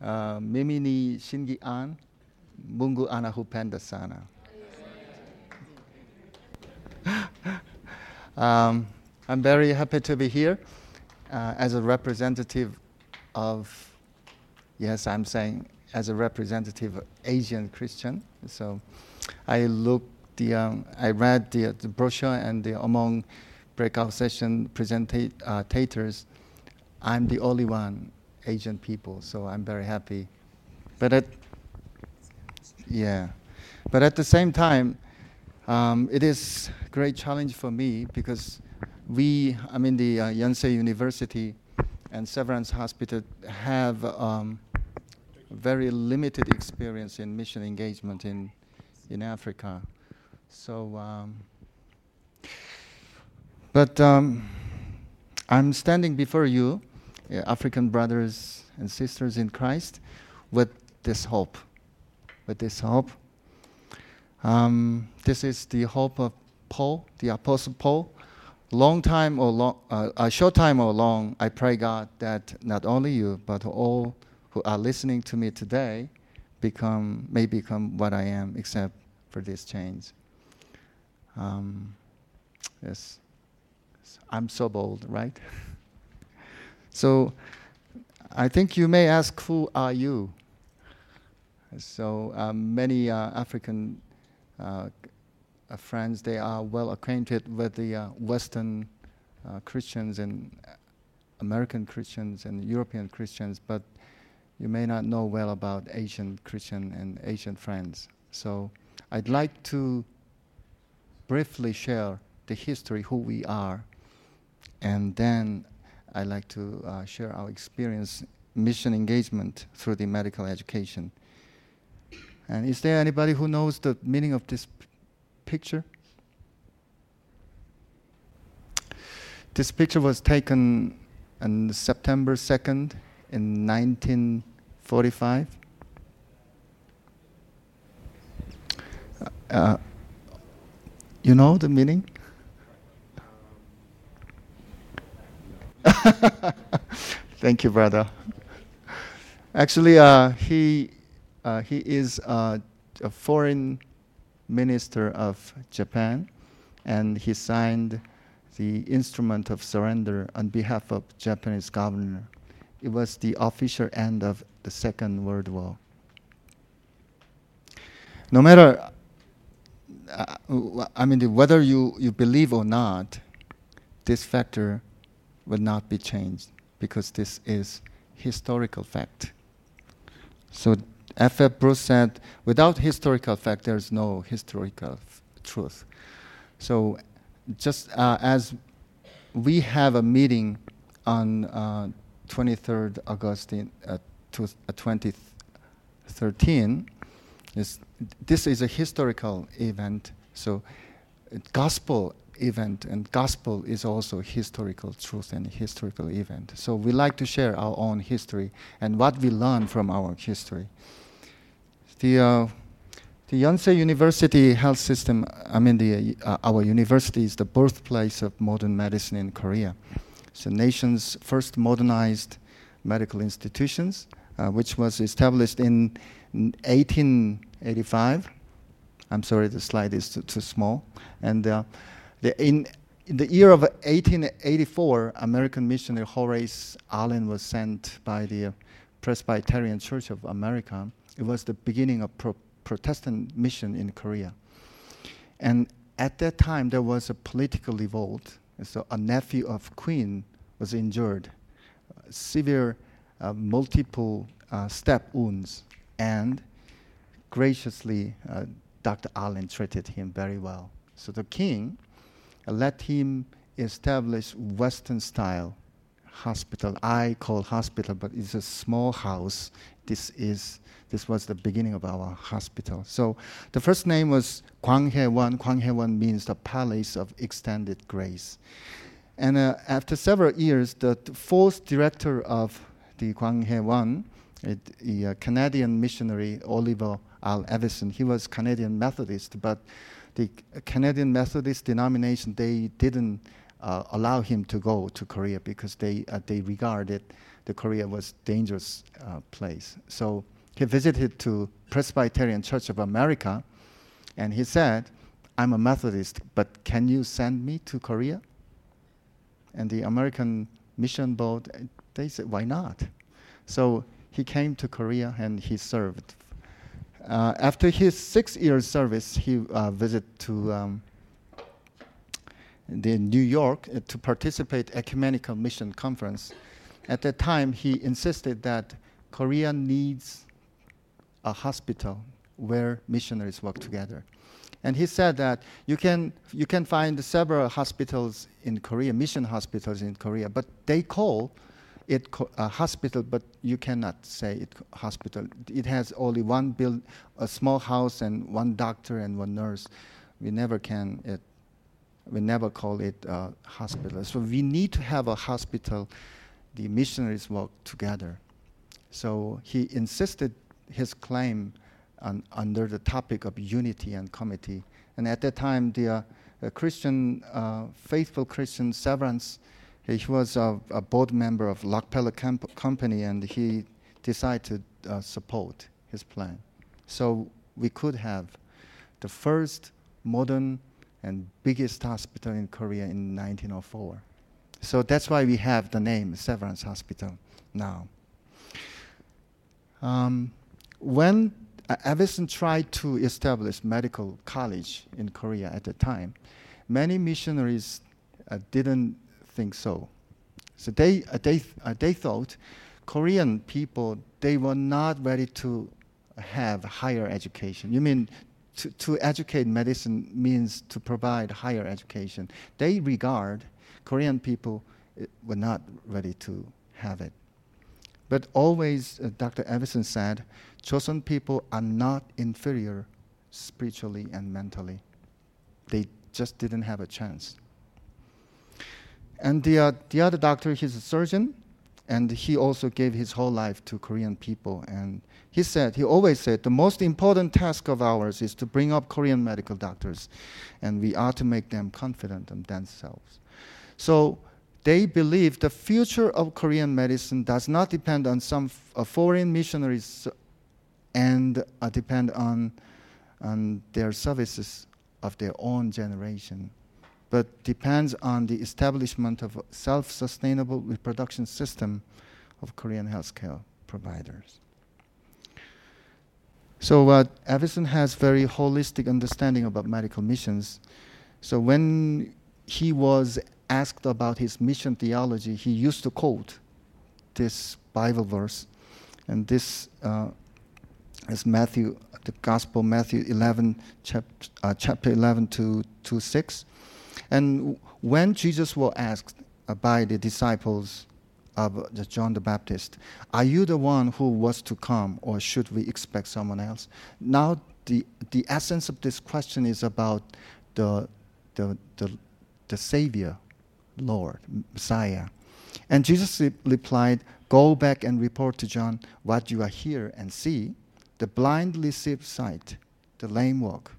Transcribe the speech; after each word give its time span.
uh, 0.00 0.40
Mungu 2.66 3.08
anahupenda 3.08 3.80
sana. 3.80 4.22
um, 8.36 8.86
I'm 9.28 9.42
very 9.42 9.72
happy 9.72 10.00
to 10.00 10.16
be 10.16 10.28
here 10.28 10.58
uh, 11.32 11.54
as 11.56 11.74
a 11.74 11.82
representative 11.82 12.78
of, 13.34 13.92
yes, 14.78 15.06
I'm 15.06 15.24
saying 15.24 15.66
as 15.94 16.08
a 16.08 16.14
representative 16.14 16.96
of 16.96 17.04
Asian 17.24 17.68
Christian. 17.68 18.22
So 18.46 18.80
I 19.46 19.66
looked 19.66 20.10
the, 20.36 20.54
um, 20.54 20.84
I 20.98 21.10
read 21.10 21.50
the, 21.50 21.72
the 21.72 21.88
brochure 21.88 22.34
and 22.34 22.62
the, 22.64 22.80
among 22.80 23.24
breakout 23.76 24.12
session 24.12 24.68
presentators, 24.74 26.24
I'm 27.00 27.28
the 27.28 27.38
only 27.38 27.64
one 27.64 28.10
Asian 28.48 28.78
people, 28.78 29.20
so 29.20 29.46
I'm 29.46 29.64
very 29.64 29.84
happy. 29.84 30.26
But 30.98 31.12
at, 31.12 31.24
yeah, 32.90 33.28
but 33.90 34.02
at 34.02 34.16
the 34.16 34.24
same 34.24 34.52
time, 34.52 34.98
um, 35.68 36.08
it 36.10 36.22
is 36.22 36.70
a 36.84 36.88
great 36.88 37.14
challenge 37.14 37.54
for 37.54 37.70
me 37.70 38.06
because 38.14 38.60
we, 39.08 39.56
I 39.70 39.78
mean, 39.78 39.96
the 39.96 40.20
uh, 40.20 40.24
Yonsei 40.26 40.74
University 40.74 41.54
and 42.10 42.26
Severance 42.26 42.70
Hospital 42.70 43.22
have 43.46 44.04
um, 44.04 44.58
very 45.50 45.90
limited 45.90 46.48
experience 46.54 47.18
in 47.18 47.36
mission 47.36 47.62
engagement 47.62 48.24
in, 48.24 48.50
in 49.10 49.22
Africa. 49.22 49.82
So, 50.48 50.96
um, 50.96 51.36
but 53.72 54.00
um, 54.00 54.48
I'm 55.48 55.72
standing 55.72 56.16
before 56.16 56.46
you, 56.46 56.80
African 57.30 57.88
brothers 57.88 58.64
and 58.78 58.90
sisters 58.90 59.36
in 59.36 59.50
Christ, 59.50 60.00
with 60.50 60.70
this 61.02 61.24
hope. 61.24 61.58
With 62.46 62.58
this 62.58 62.80
hope. 62.80 63.10
Um, 64.42 65.08
this 65.24 65.44
is 65.44 65.66
the 65.66 65.82
hope 65.82 66.18
of 66.18 66.32
Paul, 66.68 67.06
the 67.18 67.28
Apostle 67.28 67.74
Paul. 67.78 68.12
Long 68.70 69.00
time 69.00 69.38
or 69.38 69.50
long, 69.50 69.78
uh, 69.90 70.10
a 70.16 70.30
short 70.30 70.54
time 70.54 70.78
or 70.78 70.92
long, 70.92 71.34
I 71.40 71.48
pray 71.48 71.76
God 71.76 72.08
that 72.18 72.54
not 72.62 72.84
only 72.84 73.12
you, 73.12 73.40
but 73.46 73.64
all 73.64 74.14
who 74.50 74.62
are 74.64 74.76
listening 74.76 75.22
to 75.22 75.36
me 75.36 75.50
today 75.50 76.10
become 76.60 77.26
may 77.30 77.46
become 77.46 77.96
what 77.96 78.12
I 78.12 78.22
am, 78.22 78.54
except 78.58 78.94
for 79.30 79.40
this 79.40 79.64
change. 79.64 80.12
Um, 81.36 81.94
yes, 82.82 83.20
I'm 84.30 84.48
so 84.48 84.68
bold, 84.68 85.06
right? 85.08 85.38
so, 86.98 87.32
I 88.32 88.48
think 88.48 88.76
you 88.76 88.88
may 88.88 89.06
ask, 89.06 89.40
who 89.42 89.70
are 89.72 89.92
you? 89.92 90.32
So 91.76 92.32
um, 92.34 92.74
many 92.74 93.08
uh, 93.08 93.30
African 93.38 94.02
uh, 94.58 94.88
uh, 95.70 95.76
friends, 95.76 96.22
they 96.22 96.38
are 96.38 96.60
well 96.64 96.90
acquainted 96.90 97.46
with 97.56 97.76
the 97.76 97.94
uh, 97.94 98.06
Western 98.18 98.88
uh, 99.48 99.60
Christians 99.64 100.18
and 100.18 100.50
American 101.38 101.86
Christians 101.86 102.46
and 102.46 102.64
European 102.64 103.08
Christians, 103.08 103.60
but 103.64 103.82
you 104.58 104.68
may 104.68 104.84
not 104.84 105.04
know 105.04 105.24
well 105.24 105.50
about 105.50 105.86
Asian 105.92 106.36
Christian 106.42 106.92
and 106.98 107.20
Asian 107.22 107.54
friends. 107.54 108.08
So 108.32 108.72
I'd 109.12 109.28
like 109.28 109.62
to 109.70 110.04
briefly 111.28 111.72
share 111.72 112.18
the 112.48 112.54
history, 112.54 113.02
who 113.02 113.18
we 113.18 113.44
are, 113.44 113.84
and 114.82 115.14
then 115.14 115.64
I'd 116.14 116.26
like 116.26 116.48
to 116.48 116.82
uh, 116.86 117.04
share 117.04 117.32
our 117.32 117.50
experience, 117.50 118.24
mission 118.54 118.94
engagement 118.94 119.66
through 119.74 119.96
the 119.96 120.06
medical 120.06 120.46
education. 120.46 121.10
And 122.48 122.68
is 122.68 122.80
there 122.80 122.98
anybody 122.98 123.32
who 123.34 123.46
knows 123.46 123.78
the 123.78 123.96
meaning 124.02 124.32
of 124.32 124.46
this 124.46 124.66
p- 124.66 124.86
picture? 125.44 125.84
This 129.54 129.70
picture 129.70 130.00
was 130.00 130.20
taken 130.20 130.98
on 131.42 131.72
September 131.72 132.36
2nd 132.36 132.94
in 133.30 133.66
1945. 133.66 135.46
Uh, 139.50 139.76
you 141.22 141.34
know 141.34 141.58
the 141.58 141.68
meaning? 141.68 142.08
Thank 147.40 147.64
you, 147.64 147.70
brother. 147.70 148.06
Actually, 149.54 149.98
uh, 149.98 150.30
he 150.30 150.90
uh, 151.44 151.60
he 151.62 151.78
is 151.78 152.20
uh, 152.24 152.58
a 153.02 153.10
foreign 153.10 153.78
minister 154.48 155.10
of 155.10 155.52
Japan, 155.70 156.28
and 156.84 157.18
he 157.18 157.34
signed 157.34 158.00
the 158.56 158.80
instrument 158.80 159.50
of 159.50 159.62
surrender 159.62 160.28
on 160.34 160.48
behalf 160.48 160.90
of 160.90 161.02
Japanese 161.18 161.70
governor. 161.70 162.26
It 162.82 162.88
was 162.88 163.16
the 163.16 163.36
official 163.38 163.88
end 163.92 164.22
of 164.22 164.44
the 164.62 164.70
Second 164.70 165.24
World 165.24 165.48
War. 165.48 165.76
No 168.30 168.42
matter, 168.42 168.90
uh, 170.10 170.36
I 170.96 171.04
mean, 171.04 171.34
whether 171.34 171.60
you, 171.60 171.94
you 171.98 172.12
believe 172.12 172.52
or 172.52 172.64
not, 172.64 173.20
this 174.04 174.24
factor 174.24 174.82
will 175.48 175.58
not 175.58 175.88
be 175.88 175.98
changed 175.98 176.50
because 176.78 177.10
this 177.10 177.40
is 177.46 177.82
historical 178.14 178.84
fact. 178.84 179.32
So 180.50 180.76
F. 181.16 181.40
F. 181.40 181.58
Bruce 181.58 181.80
said, 181.80 182.20
without 182.44 182.76
historical 182.78 183.34
fact, 183.36 183.64
there's 183.64 183.90
no 183.90 184.20
historical 184.20 184.92
f- 184.92 185.22
truth. 185.42 185.84
So 186.58 186.98
just 187.56 187.88
uh, 187.96 188.18
as 188.20 188.54
we 189.34 189.60
have 189.60 189.96
a 189.96 190.02
meeting 190.02 190.58
on 191.06 191.44
uh, 191.46 191.88
23rd 192.28 192.98
August 193.06 193.52
in, 193.52 193.70
uh, 193.86 193.98
to, 194.32 194.46
2013, 194.46 196.90
is, 197.56 197.78
this 198.26 198.46
is 198.46 198.60
a 198.62 198.66
historical 198.66 199.48
event. 199.58 200.12
So 200.34 200.62
gospel 201.52 202.14
event 202.40 202.84
and 202.84 203.10
gospel 203.12 203.64
is 203.64 203.84
also 203.84 204.20
historical 204.20 204.92
truth 204.92 205.32
and 205.32 205.46
historical 205.46 206.08
event. 206.10 206.52
So 206.54 206.74
we 206.74 206.92
like 206.92 207.16
to 207.16 207.26
share 207.26 207.56
our 207.56 207.74
own 207.78 208.00
history 208.00 208.50
and 208.80 208.98
what 208.98 209.18
we 209.18 209.30
learn 209.30 209.66
from 209.66 209.90
our 209.90 210.14
history. 210.14 210.66
The, 212.00 212.18
uh, 212.18 212.46
the 213.28 213.42
Yonsei 213.42 213.76
University 213.76 214.54
health 214.54 214.78
system, 214.78 215.26
I 215.46 215.58
mean, 215.58 215.78
the, 215.78 216.16
uh, 216.24 216.38
our 216.44 216.62
university 216.62 217.24
is 217.24 217.36
the 217.36 217.44
birthplace 217.44 218.22
of 218.22 218.40
modern 218.40 218.76
medicine 218.76 219.18
in 219.18 219.32
Korea. 219.32 219.74
It's 220.28 220.44
the 220.44 220.50
nation's 220.50 221.16
first 221.22 221.58
modernized 221.58 222.38
medical 222.84 223.20
institutions, 223.20 224.06
uh, 224.38 224.48
which 224.48 224.78
was 224.78 225.00
established 225.00 225.58
in 225.60 225.96
1885. 226.32 228.30
I'm 229.10 229.22
sorry, 229.22 229.48
the 229.48 229.60
slide 229.60 229.94
is 229.94 230.10
too, 230.10 230.22
too 230.22 230.40
small. 230.40 230.84
And 231.22 231.46
uh, 231.46 231.64
the, 232.20 232.40
in, 232.42 232.66
in 233.06 233.16
the 233.16 233.26
year 233.26 233.50
of 233.50 233.62
1884, 233.62 235.12
American 235.16 235.66
missionary 235.66 236.06
Horace 236.06 236.76
Allen 236.92 237.28
was 237.28 237.42
sent 237.42 237.98
by 238.04 238.26
the 238.26 238.52
Presbyterian 239.00 239.78
Church 239.78 240.10
of 240.10 240.24
America 240.24 240.90
it 241.18 241.26
was 241.26 241.42
the 241.42 241.54
beginning 241.54 242.00
of 242.00 242.16
pro- 242.16 242.36
Protestant 242.62 243.36
mission 243.36 243.74
in 243.74 243.90
Korea. 243.92 244.32
And 245.40 245.66
at 245.98 246.16
that 246.18 246.38
time, 246.38 246.70
there 246.70 246.82
was 246.82 247.10
a 247.10 247.14
political 247.14 247.76
revolt. 247.76 248.38
So 248.62 248.86
a 248.90 248.96
nephew 248.96 249.46
of 249.46 249.74
Queen 249.74 250.24
was 250.60 250.74
injured, 250.74 251.30
severe 252.08 252.76
uh, 253.20 253.32
multiple 253.32 254.28
uh, 254.52 254.68
stab 254.68 255.02
wounds, 255.12 255.64
and 255.98 256.40
graciously, 257.30 258.14
uh, 258.28 258.44
Dr. 258.82 259.08
Allen 259.16 259.48
treated 259.48 259.88
him 259.88 260.12
very 260.12 260.38
well. 260.38 260.70
So 260.94 261.10
the 261.10 261.24
king 261.24 261.78
let 262.50 262.82
him 262.82 263.26
establish 263.58 264.34
Western 264.34 265.00
style 265.00 265.56
hospital. 266.18 266.76
I 266.82 267.16
call 267.20 267.42
hospital, 267.42 267.94
but 267.94 268.10
it's 268.14 268.34
a 268.34 268.42
small 268.42 268.92
house. 268.92 269.50
This 269.86 270.10
is 270.10 270.60
this 270.90 271.06
was 271.06 271.26
the 271.26 271.34
beginning 271.34 271.74
of 271.74 271.84
our 271.84 272.14
hospital. 272.14 272.82
So 272.86 273.16
the 273.52 273.60
first 273.60 273.86
name 273.86 274.08
was 274.08 274.42
Gwanghye-won. 274.64 275.36
Gwanghye-won 275.36 275.98
means 275.98 276.24
the 276.24 276.34
Palace 276.34 276.96
of 276.96 277.12
Extended 277.18 277.86
Grace. 277.88 278.38
And 279.18 279.36
uh, 279.36 279.56
after 279.68 279.96
several 279.96 280.32
years, 280.32 280.72
the 280.74 280.96
fourth 281.12 281.66
director 281.66 282.22
of 282.22 282.58
the 282.96 283.12
Gwanghye-won, 283.12 284.04
the 284.42 285.06
uh, 285.06 285.14
Canadian 285.20 285.78
missionary 285.78 286.40
Oliver 286.46 286.98
Al 287.22 287.44
Avison. 287.48 287.90
he 287.90 288.04
was 288.04 288.26
Canadian 288.26 288.78
Methodist, 288.78 289.40
but 289.40 289.58
the 290.18 290.28
Canadian 290.62 291.12
Methodist 291.12 291.64
denomination, 291.64 292.34
they 292.34 292.72
didn't 292.78 293.20
uh, 293.60 293.84
allow 293.92 294.20
him 294.20 294.44
to 294.46 294.58
go 294.58 294.88
to 294.88 295.06
Korea 295.06 295.38
because 295.38 295.76
they, 295.76 296.04
uh, 296.08 296.18
they 296.26 296.40
regarded 296.40 297.02
the 297.44 297.54
Korea 297.54 297.86
was 297.86 298.14
dangerous 298.24 298.82
uh, 299.06 299.20
place. 299.30 299.76
So 299.86 300.24
he 300.56 300.64
visited 300.64 301.20
to 301.20 301.48
Presbyterian 301.70 302.42
Church 302.42 302.68
of 302.68 302.80
America, 302.80 303.44
and 304.16 304.34
he 304.34 304.42
said, 304.42 304.90
"I'm 305.38 305.52
a 305.52 305.58
Methodist, 305.58 306.20
but 306.34 306.48
can 306.64 306.88
you 306.88 307.04
send 307.04 307.46
me 307.46 307.60
to 307.66 307.78
Korea?" 307.78 308.20
And 309.54 309.70
the 309.70 309.82
American 309.82 310.48
Mission 310.76 311.14
Board, 311.14 311.68
they 311.94 312.08
said, 312.08 312.26
"Why 312.28 312.42
not?" 312.42 312.82
So 313.46 313.84
he 314.10 314.24
came 314.24 314.56
to 314.56 314.66
Korea 314.66 315.14
and 315.16 315.38
he 315.38 315.56
served. 315.56 316.16
Uh, 317.08 317.32
after 317.38 317.70
his 317.70 317.98
six 317.98 318.36
years 318.36 318.66
service, 318.66 319.16
he 319.16 319.40
uh, 319.50 319.70
visited 319.70 320.18
to 320.18 320.52
um, 320.52 320.82
the 322.68 322.98
New 322.98 323.20
York 323.20 323.66
uh, 323.74 323.80
to 323.88 323.96
participate 323.96 324.70
ecumenical 324.74 325.34
mission 325.34 325.72
conference. 325.72 326.34
At 326.86 327.00
that 327.02 327.18
time, 327.18 327.52
he 327.52 327.82
insisted 327.82 328.42
that 328.42 328.74
Korea 329.10 329.54
needs 329.54 330.26
a 331.24 331.32
hospital 331.32 332.04
where 332.36 332.80
missionaries 332.88 333.42
work 333.42 333.58
together. 333.58 334.04
And 334.62 334.76
he 334.76 334.84
said 334.84 335.16
that 335.16 335.42
you 335.66 335.78
can, 335.78 336.12
you 336.32 336.44
can 336.44 336.66
find 336.66 337.02
several 337.02 337.48
hospitals 337.48 338.28
in 338.44 338.60
Korea, 338.60 338.92
mission 338.92 339.24
hospitals 339.24 339.80
in 339.80 339.94
Korea, 339.94 340.28
but 340.28 340.44
they 340.66 340.82
call 340.82 341.30
it 341.88 342.06
a 342.36 342.46
hospital, 342.46 343.02
but 343.02 343.22
you 343.42 343.56
cannot 343.56 344.04
say 344.04 344.34
it 344.34 344.54
hospital. 344.74 345.26
It 345.52 345.64
has 345.66 345.92
only 345.96 346.20
one 346.20 346.50
build, 346.50 346.82
a 347.18 347.26
small 347.26 347.58
house 347.58 348.02
and 348.02 348.28
one 348.32 348.54
doctor 348.54 348.98
and 348.98 349.18
one 349.18 349.34
nurse. 349.34 349.66
We 350.20 350.30
never 350.30 350.58
can 350.58 351.00
it, 351.04 351.20
we 352.06 352.20
never 352.20 352.50
call 352.50 352.80
it 352.80 352.94
a 353.08 353.32
hospital. 353.44 354.04
So 354.04 354.20
we 354.20 354.42
need 354.42 354.70
to 354.72 354.82
have 354.82 355.08
a 355.08 355.14
hospital. 355.14 355.88
The 356.56 356.68
missionaries 356.68 357.30
work 357.30 357.50
together. 357.64 358.20
So 358.90 359.40
he 359.42 359.68
insisted 359.70 360.34
his 360.70 360.92
claim 360.92 361.54
on, 362.02 362.22
under 362.32 362.66
the 362.66 362.78
topic 362.80 363.24
of 363.24 363.38
unity 363.38 363.94
and 363.94 364.12
committee. 364.12 364.62
And 364.98 365.08
at 365.08 365.22
that 365.22 365.36
time, 365.36 365.72
the 365.72 366.04
uh, 366.42 366.50
Christian, 366.50 367.22
uh, 367.32 367.66
faithful 367.74 368.26
Christian 368.26 368.72
Severance 368.74 369.38
he 369.96 370.06
was 370.06 370.36
a, 370.36 370.60
a 370.70 370.82
board 370.82 371.12
member 371.12 371.48
of 371.48 371.64
Rockefeller 371.64 372.10
Camp- 372.10 372.54
Company, 372.54 373.04
and 373.04 373.24
he 373.24 373.64
decided 374.02 374.62
to 374.84 374.92
uh, 374.92 375.00
support 375.00 375.66
his 375.90 376.02
plan. 376.02 376.38
So 376.86 377.28
we 377.56 377.70
could 377.70 377.94
have 377.94 378.26
the 379.00 379.08
first 379.08 379.72
modern 380.04 380.58
and 381.02 381.26
biggest 381.42 381.82
hospital 381.82 382.32
in 382.32 382.48
Korea 382.48 382.84
in 382.84 383.16
1904. 383.16 384.02
So 384.60 384.82
that's 384.82 385.08
why 385.08 385.24
we 385.24 385.36
have 385.36 385.70
the 385.70 385.80
name 385.80 386.14
Severance 386.16 386.62
Hospital 386.62 387.16
now. 387.54 387.86
Um, 389.80 390.32
when 390.80 391.32
uh, 391.68 391.76
Avison 391.84 392.26
tried 392.26 392.70
to 392.72 392.96
establish 392.96 393.62
medical 393.62 394.18
college 394.24 394.86
in 394.96 395.08
Korea 395.10 395.50
at 395.54 395.64
the 395.64 395.72
time, 395.74 396.14
many 396.68 396.98
missionaries 396.98 397.80
uh, 398.30 398.38
didn't 398.50 398.96
think 399.38 399.54
so. 399.54 399.88
So 400.56 400.72
they, 400.72 401.04
uh, 401.12 401.18
they, 401.22 401.40
uh, 401.64 401.72
they 401.78 401.92
thought 401.92 402.36
Korean 402.86 403.38
people, 403.40 403.96
they 404.18 404.36
were 404.36 404.56
not 404.56 404.94
ready 405.04 405.26
to 405.42 405.70
have 406.16 406.64
higher 406.64 407.06
education. 407.06 407.72
You 407.72 407.80
mean 407.80 408.08
to, 408.56 408.70
to 408.72 408.98
educate 409.00 409.46
medicine 409.46 410.10
means 410.12 410.62
to 410.70 410.80
provide 410.80 411.30
higher 411.30 411.64
education. 411.64 412.28
They 412.56 412.80
regard 412.80 413.44
Korean 413.84 414.18
people 414.18 414.64
uh, 415.00 415.04
were 415.24 415.36
not 415.36 415.60
ready 415.86 416.14
to 416.14 416.44
have 416.72 417.00
it. 417.00 417.12
But 418.08 418.26
always, 418.32 418.98
uh, 418.98 419.10
Dr. 419.18 419.44
Avison 419.46 419.84
said, 419.84 420.24
Chosun 420.64 421.04
people 421.04 421.44
are 421.52 421.62
not 421.62 422.02
inferior 422.16 422.86
spiritually 423.30 424.08
and 424.12 424.32
mentally. 424.32 424.80
They 425.68 425.86
just 426.12 426.36
didn't 426.38 426.62
have 426.62 426.80
a 426.80 426.86
chance. 426.88 427.36
And 429.20 429.42
the, 429.42 429.58
uh, 429.58 429.72
the 429.90 430.00
other 430.00 430.16
doctor, 430.16 430.54
he's 430.54 430.76
a 430.76 430.80
surgeon, 430.80 431.34
and 431.88 432.10
he 432.10 432.36
also 432.36 432.68
gave 432.68 432.94
his 432.94 433.12
whole 433.12 433.30
life 433.30 433.64
to 433.64 433.78
Korean 433.78 434.14
people. 434.16 434.64
And 434.68 435.00
he 435.30 435.42
said, 435.42 435.74
he 435.74 435.84
always 435.84 436.20
said, 436.20 436.42
the 436.42 436.50
most 436.50 436.82
important 436.82 437.32
task 437.32 437.68
of 437.68 437.82
ours 437.82 438.22
is 438.22 438.34
to 438.36 438.46
bring 438.46 438.72
up 438.72 438.88
Korean 438.88 439.22
medical 439.24 439.56
doctors, 439.56 440.08
and 440.62 440.80
we 440.80 440.94
are 440.94 441.12
to 441.14 441.24
make 441.24 441.48
them 441.48 441.70
confident 441.70 442.30
in 442.30 442.42
themselves. 442.44 443.20
So 443.76 444.18
they 444.64 444.86
believe 444.86 445.38
the 445.40 445.50
future 445.50 446.10
of 446.10 446.34
Korean 446.34 446.74
medicine 446.74 447.22
does 447.24 447.48
not 447.48 447.70
depend 447.70 448.06
on 448.06 448.20
some 448.20 448.48
foreign 448.48 449.32
missionaries 449.32 450.06
and 450.94 451.42
uh, 451.62 451.70
depend 451.70 452.10
on, 452.12 452.52
on 453.22 453.62
their 453.72 453.92
services 453.92 454.66
of 455.02 455.16
their 455.18 455.32
own 455.38 455.70
generation 455.70 456.50
but 457.10 457.26
depends 457.42 457.94
on 458.02 458.26
the 458.26 458.36
establishment 458.36 459.22
of 459.22 459.36
a 459.36 459.42
self-sustainable 459.50 460.60
reproduction 460.60 461.26
system 461.26 461.82
of 462.42 462.54
Korean 462.56 462.86
healthcare 462.86 463.40
providers. 463.66 464.40
So 466.60 466.88
uh, 466.88 467.04
Avison 467.26 467.64
has 467.66 467.94
very 467.94 468.24
holistic 468.24 468.88
understanding 468.88 469.44
about 469.44 469.66
medical 469.66 470.02
missions. 470.02 470.60
So 471.20 471.38
when 471.38 472.14
he 472.46 472.72
was 472.72 473.18
asked 473.48 473.86
about 473.86 474.18
his 474.18 474.40
mission 474.40 474.74
theology, 474.74 475.34
he 475.34 475.50
used 475.50 475.82
to 475.84 475.90
quote 475.90 476.38
this 477.14 477.56
Bible 477.72 478.04
verse, 478.04 478.46
and 479.06 479.26
this 479.26 479.68
uh, 479.82 480.08
is 481.08 481.24
Matthew, 481.24 481.76
the 482.04 482.12
Gospel 482.22 482.62
Matthew 482.62 483.04
11, 483.06 483.60
chap- 483.82 484.04
uh, 484.42 484.54
chapter 484.54 484.90
11 484.90 485.28
to, 485.28 485.62
to 485.84 486.00
6. 486.00 486.44
And 487.10 487.58
when 487.80 488.14
Jesus 488.14 488.56
was 488.56 488.72
asked 488.76 489.16
by 489.60 489.84
the 489.84 489.98
disciples 489.98 490.86
of 491.36 491.72
John 491.88 492.12
the 492.12 492.20
Baptist, 492.20 492.78
Are 493.14 493.24
you 493.24 493.44
the 493.44 493.56
one 493.56 493.92
who 493.92 494.08
was 494.10 494.42
to 494.42 494.56
come, 494.56 494.98
or 495.02 495.20
should 495.20 495.50
we 495.50 495.62
expect 495.66 496.08
someone 496.08 496.40
else? 496.40 496.68
Now, 497.00 497.40
the, 497.66 497.86
the 498.10 498.24
essence 498.28 498.68
of 498.68 498.80
this 498.80 498.98
question 498.98 499.46
is 499.46 499.62
about 499.62 500.02
the, 500.54 500.88
the, 501.34 501.56
the, 501.76 501.96
the 502.48 502.56
Savior, 502.56 503.16
Lord, 503.78 504.18
Messiah. 504.52 505.06
And 505.70 505.84
Jesus 505.84 506.20
replied, 506.44 507.04
Go 507.28 507.54
back 507.54 507.84
and 507.84 508.00
report 508.00 508.38
to 508.38 508.46
John 508.46 508.80
what 509.02 509.30
you 509.30 509.42
are 509.42 509.48
hear 509.48 509.92
and 509.96 510.12
see. 510.12 510.54
The 510.96 511.06
blind 511.06 511.62
receive 511.62 512.04
sight, 512.04 512.56
the 512.98 513.06
lame 513.06 513.40
walk, 513.40 513.70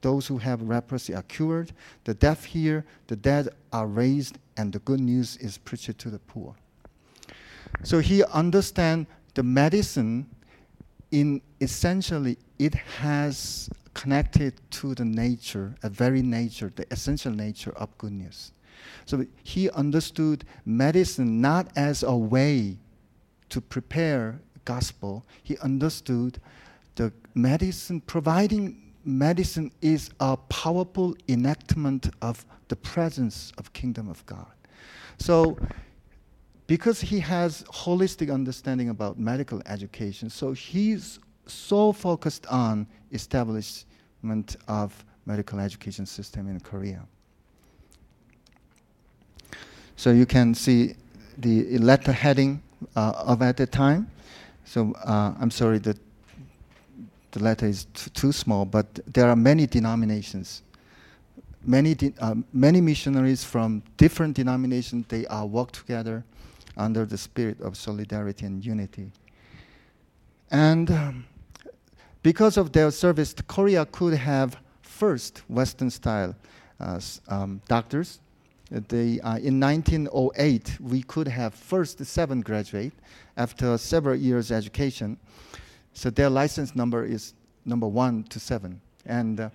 those 0.00 0.26
who 0.26 0.38
have 0.38 0.62
leprosy 0.62 1.14
are 1.14 1.22
cured, 1.22 1.72
the 2.04 2.14
deaf 2.14 2.44
hear, 2.44 2.84
the 3.06 3.16
dead 3.16 3.48
are 3.72 3.86
raised, 3.86 4.38
and 4.56 4.72
the 4.72 4.78
good 4.80 5.00
news 5.00 5.36
is 5.38 5.58
preached 5.58 5.98
to 5.98 6.10
the 6.10 6.18
poor. 6.18 6.54
So 7.82 7.98
he 7.98 8.24
understands 8.24 9.08
the 9.34 9.42
medicine 9.42 10.26
in 11.10 11.40
essentially 11.60 12.38
it 12.58 12.74
has 12.74 13.68
connected 13.94 14.54
to 14.70 14.94
the 14.94 15.04
nature, 15.04 15.74
a 15.82 15.88
very 15.88 16.22
nature, 16.22 16.72
the 16.74 16.86
essential 16.90 17.32
nature 17.32 17.72
of 17.76 17.96
good 17.98 18.12
news. 18.12 18.52
So 19.04 19.24
he 19.42 19.70
understood 19.70 20.44
medicine 20.64 21.40
not 21.40 21.68
as 21.76 22.02
a 22.02 22.16
way 22.16 22.78
to 23.50 23.60
prepare 23.60 24.40
gospel. 24.64 25.24
He 25.42 25.58
understood 25.58 26.38
the 26.94 27.12
medicine 27.34 28.00
providing 28.00 28.89
medicine 29.04 29.72
is 29.80 30.10
a 30.20 30.36
powerful 30.36 31.16
enactment 31.28 32.10
of 32.22 32.44
the 32.68 32.76
presence 32.76 33.52
of 33.58 33.72
kingdom 33.72 34.08
of 34.08 34.24
God. 34.26 34.46
So 35.18 35.58
because 36.66 37.00
he 37.00 37.18
has 37.20 37.64
holistic 37.64 38.32
understanding 38.32 38.90
about 38.90 39.18
medical 39.18 39.60
education, 39.66 40.30
so 40.30 40.52
he's 40.52 41.18
so 41.46 41.92
focused 41.92 42.46
on 42.46 42.86
establishment 43.10 44.56
of 44.68 45.04
medical 45.26 45.58
education 45.58 46.06
system 46.06 46.48
in 46.48 46.60
Korea. 46.60 47.02
So 49.96 50.12
you 50.12 50.26
can 50.26 50.54
see 50.54 50.94
the 51.38 51.78
letter 51.78 52.12
heading 52.12 52.62
uh, 52.96 53.12
of 53.16 53.42
at 53.42 53.56
the 53.56 53.66
time. 53.66 54.08
So 54.64 54.94
uh, 55.04 55.34
I'm 55.40 55.50
sorry 55.50 55.78
that 55.80 55.98
the 57.32 57.42
letter 57.42 57.66
is 57.66 57.86
too 58.14 58.32
small, 58.32 58.64
but 58.64 59.00
there 59.06 59.28
are 59.28 59.36
many 59.36 59.66
denominations. 59.66 60.62
Many, 61.64 61.94
de- 61.94 62.14
uh, 62.20 62.36
many 62.52 62.80
missionaries 62.80 63.44
from 63.44 63.82
different 63.96 64.34
denominations, 64.34 65.06
they 65.08 65.26
are 65.26 65.46
work 65.46 65.72
together 65.72 66.24
under 66.76 67.04
the 67.04 67.18
spirit 67.18 67.60
of 67.60 67.76
solidarity 67.76 68.46
and 68.46 68.64
unity. 68.64 69.12
And 70.50 70.90
um, 70.90 71.26
because 72.22 72.56
of 72.56 72.72
their 72.72 72.90
service, 72.90 73.34
Korea 73.46 73.86
could 73.86 74.14
have 74.14 74.56
first 74.82 75.42
Western 75.48 75.90
style 75.90 76.34
uh, 76.80 77.00
um, 77.28 77.60
doctors 77.68 78.20
They, 78.70 79.20
uh, 79.20 79.38
in 79.38 79.58
1908, 79.58 80.78
we 80.80 81.02
could 81.02 81.26
have 81.26 81.54
first 81.54 82.04
seven 82.04 82.40
graduate 82.40 82.92
after 83.36 83.76
several 83.76 84.14
years 84.14 84.52
education. 84.52 85.18
So 85.92 86.10
their 86.10 86.30
license 86.30 86.74
number 86.74 87.04
is 87.04 87.34
number 87.64 87.86
one 87.86 88.24
to 88.24 88.40
seven. 88.40 88.80
And 89.06 89.40
uh, 89.40 89.50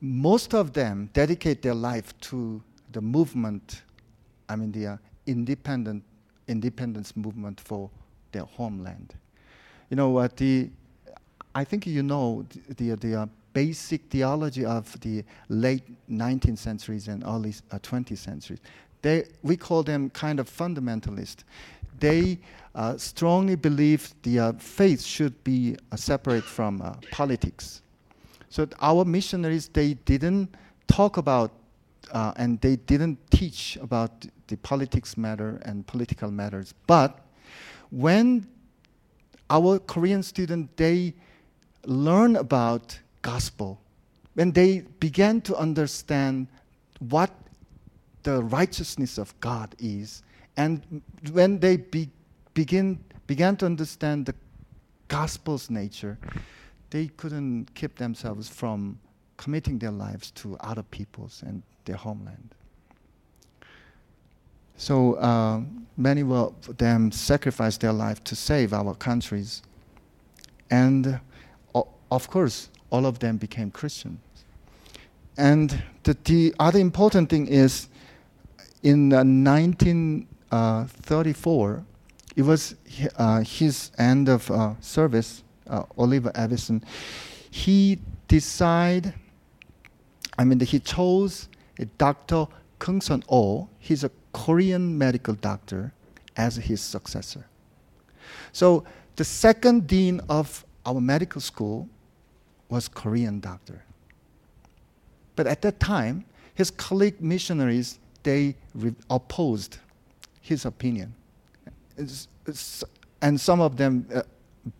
most 0.00 0.54
of 0.54 0.72
them 0.72 1.10
dedicate 1.12 1.62
their 1.62 1.74
life 1.74 2.18
to 2.20 2.62
the 2.92 3.00
movement, 3.00 3.82
I 4.48 4.56
mean, 4.56 4.72
the 4.72 4.86
uh, 4.86 4.96
independent 5.26 6.02
independence 6.46 7.16
movement 7.16 7.60
for 7.60 7.90
their 8.32 8.44
homeland. 8.44 9.14
You 9.88 9.96
know 9.96 10.10
what? 10.10 10.36
The 10.36 10.70
I 11.54 11.64
think 11.64 11.86
you 11.86 12.02
know 12.02 12.44
the 12.68 12.74
the, 12.74 12.96
the 12.96 13.20
uh, 13.22 13.26
basic 13.52 14.02
theology 14.10 14.64
of 14.64 15.00
the 15.00 15.24
late 15.48 15.84
19th 16.10 16.58
centuries 16.58 17.08
and 17.08 17.22
early 17.24 17.54
uh, 17.70 17.78
20th 17.78 18.18
centuries. 18.18 18.58
They, 19.04 19.26
we 19.42 19.58
call 19.58 19.82
them 19.82 20.08
kind 20.08 20.40
of 20.40 20.48
fundamentalist. 20.48 21.44
They 22.00 22.38
uh, 22.74 22.96
strongly 22.96 23.54
believe 23.54 24.14
the 24.22 24.38
uh, 24.40 24.52
faith 24.54 25.02
should 25.02 25.44
be 25.44 25.76
uh, 25.92 25.96
separate 25.96 26.42
from 26.42 26.80
uh, 26.80 26.94
politics. 27.10 27.82
So 28.48 28.66
our 28.80 29.04
missionaries, 29.04 29.68
they 29.68 29.92
didn't 30.06 30.54
talk 30.86 31.18
about 31.18 31.52
uh, 32.12 32.32
and 32.36 32.58
they 32.62 32.76
didn't 32.76 33.18
teach 33.30 33.76
about 33.82 34.24
the 34.46 34.56
politics 34.56 35.18
matter 35.18 35.60
and 35.66 35.86
political 35.86 36.30
matters. 36.30 36.72
But 36.86 37.20
when 37.90 38.48
our 39.50 39.80
Korean 39.80 40.22
students, 40.22 40.72
they 40.76 41.12
learn 41.84 42.36
about 42.36 42.98
gospel, 43.20 43.78
when 44.32 44.52
they 44.52 44.80
began 44.98 45.42
to 45.42 45.54
understand 45.56 46.46
what 47.00 47.30
the 48.24 48.42
righteousness 48.42 49.18
of 49.18 49.38
God 49.40 49.74
is, 49.78 50.22
and 50.56 51.02
when 51.32 51.60
they 51.60 51.76
be, 51.76 52.10
begin, 52.54 52.98
began 53.26 53.56
to 53.58 53.66
understand 53.66 54.26
the 54.26 54.34
gospel's 55.08 55.70
nature, 55.70 56.18
they 56.90 57.08
couldn't 57.16 57.72
keep 57.74 57.96
themselves 57.96 58.48
from 58.48 58.98
committing 59.36 59.78
their 59.78 59.90
lives 59.90 60.30
to 60.32 60.56
other 60.60 60.82
peoples 60.82 61.42
and 61.46 61.62
their 61.84 61.96
homeland. 61.96 62.54
So 64.76 65.14
uh, 65.14 65.60
many 65.96 66.22
of 66.22 66.76
them 66.78 67.12
sacrificed 67.12 67.80
their 67.80 67.92
life 67.92 68.24
to 68.24 68.34
save 68.34 68.72
our 68.72 68.94
countries. 68.94 69.62
And 70.70 71.20
uh, 71.74 71.82
of 72.10 72.28
course, 72.28 72.70
all 72.90 73.06
of 73.06 73.18
them 73.18 73.36
became 73.36 73.70
Christians. 73.70 74.18
And 75.36 75.82
the, 76.04 76.16
the 76.24 76.54
other 76.58 76.78
important 76.78 77.28
thing 77.28 77.46
is 77.46 77.88
in 78.84 79.12
uh, 79.12 79.24
1934, 79.24 81.84
it 82.36 82.42
was 82.42 82.76
uh, 83.16 83.40
his 83.40 83.90
end 83.98 84.28
of 84.28 84.48
uh, 84.50 84.74
service, 84.80 85.42
uh, 85.66 85.84
Oliver 85.96 86.30
Avison. 86.34 86.84
He 87.50 87.98
decided, 88.28 89.14
I 90.38 90.44
mean, 90.44 90.60
he 90.60 90.78
chose 90.78 91.48
Dr. 91.98 92.46
Kung 92.78 93.00
Sun 93.00 93.24
Oh. 93.30 93.68
He's 93.78 94.04
a 94.04 94.10
Korean 94.32 94.98
medical 94.98 95.34
doctor 95.34 95.92
as 96.36 96.56
his 96.56 96.82
successor. 96.82 97.46
So 98.52 98.84
the 99.16 99.24
second 99.24 99.86
dean 99.86 100.20
of 100.28 100.66
our 100.84 101.00
medical 101.00 101.40
school 101.40 101.88
was 102.68 102.88
Korean 102.88 103.40
doctor. 103.40 103.82
But 105.36 105.46
at 105.46 105.62
that 105.62 105.80
time, 105.80 106.26
his 106.54 106.70
colleague 106.70 107.20
missionaries, 107.20 107.98
they 108.24 108.56
re- 108.74 108.94
opposed 109.08 109.78
his 110.40 110.64
opinion. 110.64 111.14
And 113.22 113.40
some 113.40 113.60
of 113.60 113.76
them 113.76 114.06
uh, 114.12 114.22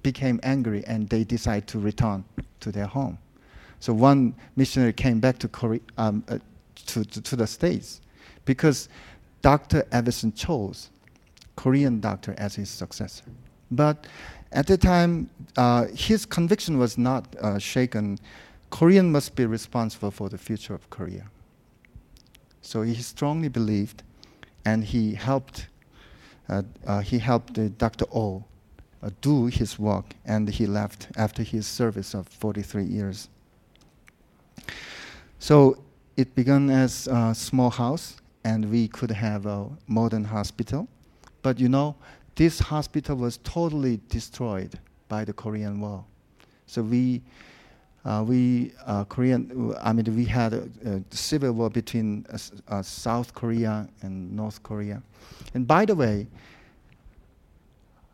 became 0.03 0.41
angry 0.43 0.85
and 0.87 1.09
they 1.09 1.25
decided 1.25 1.69
to 1.69 1.79
return 1.79 2.25
to 2.61 2.73
their 2.73 2.87
home. 2.87 3.19
So 3.81 3.93
one 3.93 4.35
missionary 4.57 4.93
came 4.93 5.21
back 5.21 5.39
to, 5.39 5.49
Korea, 5.49 5.81
um, 5.99 6.25
uh, 6.29 6.39
to, 6.87 7.05
to, 7.05 7.21
to, 7.21 7.37
the 7.37 7.47
States 7.47 8.01
because 8.45 8.89
Dr. 9.43 9.87
Avison 9.93 10.33
chose 10.33 10.91
Korean 11.57 12.01
doctor 12.01 12.35
as 12.39 12.55
his 12.55 12.71
successor. 12.71 13.25
But 13.71 14.07
at 14.53 14.67
the 14.67 14.79
time, 14.79 15.29
uh, 15.57 15.87
his 15.95 16.25
conviction 16.27 16.79
was 16.79 16.97
not 16.97 17.27
uh, 17.41 17.59
shaken. 17.59 18.19
Korean 18.71 19.13
must 19.13 19.35
be 19.35 19.47
responsible 19.47 20.11
for 20.11 20.29
the 20.29 20.39
future 20.39 20.75
of 20.75 20.89
Korea. 20.91 21.27
So 22.65 22.83
he 22.83 22.95
strongly 22.95 23.49
believed, 23.49 24.03
and 24.65 24.83
he 24.83 25.15
helped. 25.15 25.69
Uh, 26.49 26.63
uh 26.87 27.01
he 27.01 27.19
helped 27.19 27.55
Dr. 27.79 28.07
O 28.13 28.45
uh, 29.03 29.11
do 29.21 29.47
his 29.47 29.79
work, 29.79 30.15
and 30.25 30.49
he 30.49 30.67
left 30.67 31.09
after 31.17 31.43
his 31.43 31.67
service 31.67 32.15
of 32.15 32.27
43 32.27 32.85
years. 32.85 33.29
So 35.39 35.77
it 36.17 36.35
began 36.35 36.71
as 36.71 37.07
a 37.07 37.35
small 37.35 37.71
house, 37.71 38.17
and 38.45 38.71
we 38.71 38.89
could 38.89 39.11
have 39.11 39.45
a 39.45 39.69
modern 39.87 40.25
hospital. 40.25 40.89
But 41.43 41.61
you 41.61 41.69
know, 41.69 41.97
this 42.35 42.59
hospital 42.59 43.17
was 43.17 43.37
totally 43.45 44.01
destroyed 44.09 44.79
by 45.09 45.25
the 45.25 45.35
Korean 45.35 45.81
War. 45.81 46.05
So 46.67 46.83
we, 46.83 47.21
we 48.27 48.73
uh, 48.87 49.05
Korean, 49.05 49.75
I 49.83 49.93
mean, 49.93 50.15
we 50.15 50.25
had 50.25 50.53
a, 50.53 50.69
a 50.85 51.03
civil 51.11 51.53
war 51.53 51.71
between 51.71 52.27
uh, 52.31 52.39
uh 52.69 52.83
South 52.83 53.35
Korea 53.35 53.89
and 54.03 54.31
North 54.37 54.63
Korea. 54.63 55.03
And 55.55 55.67
by 55.67 55.87
the 55.87 55.95
way, 55.95 56.27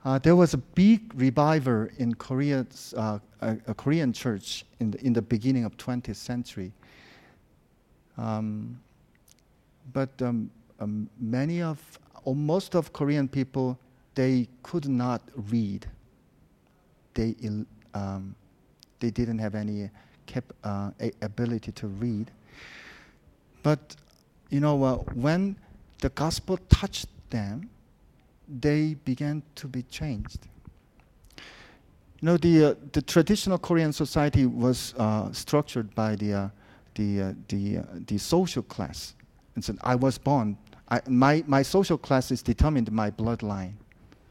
uh, 0.05 0.19
there 0.19 0.37
was 0.37 0.55
a 0.55 0.59
big 0.59 1.13
revival 1.15 1.89
in 1.99 2.15
Korea, 2.15 2.67
uh, 2.97 3.19
a, 3.41 3.57
a, 3.67 3.75
Korean 3.75 4.13
church 4.13 4.65
in 4.79 4.93
the, 4.93 5.05
in 5.05 5.13
the 5.13 5.21
beginning 5.21 5.65
of 5.65 5.77
20th 5.77 6.17
century. 6.17 6.73
Um, 8.17 8.81
but 9.93 10.11
um, 10.23 10.51
um, 10.79 11.11
many 11.19 11.61
of, 11.61 11.79
or 12.25 12.35
most 12.35 12.75
of 12.75 12.93
Korean 12.93 13.29
people 13.29 13.79
they 14.15 14.49
could 14.63 14.89
not 14.89 15.23
read. 15.51 15.87
They, 17.15 17.35
um, 17.95 18.35
they 19.01 19.11
didn't 19.11 19.39
have 19.39 19.55
any 19.55 19.91
cap- 20.27 20.53
uh, 20.63 20.91
ability 21.23 21.73
to 21.73 21.87
read. 21.89 22.31
But, 23.63 23.97
you 24.51 24.61
know, 24.61 24.83
uh, 24.83 24.97
when 25.15 25.57
the 26.01 26.11
gospel 26.11 26.59
touched 26.69 27.09
them, 27.31 27.69
they 28.49 28.95
began 29.05 29.43
to 29.57 29.69
be 29.69 29.83
changed. 29.85 30.49
You 32.21 32.27
know, 32.27 32.37
the, 32.37 32.65
uh, 32.65 32.75
the 32.93 33.03
traditional 33.03 33.59
Korean 33.59 33.93
society 33.93 34.47
was 34.47 34.95
uh, 34.99 35.33
structured 35.33 35.95
by 35.95 36.17
the, 36.17 36.35
uh, 36.35 36.49
the, 36.95 37.23
uh, 37.23 37.33
the, 37.49 37.79
uh, 37.79 37.83
the 38.07 38.19
social 38.19 38.63
class. 38.63 39.15
And 39.55 39.65
so 39.65 39.75
I 39.83 39.95
was 39.95 40.19
born, 40.19 40.57
I, 40.89 41.01
my, 41.09 41.45
my 41.47 41.63
social 41.63 41.97
class 41.97 42.31
is 42.31 42.43
determined 42.43 42.95
by 42.95 43.11
bloodline. 43.11 43.73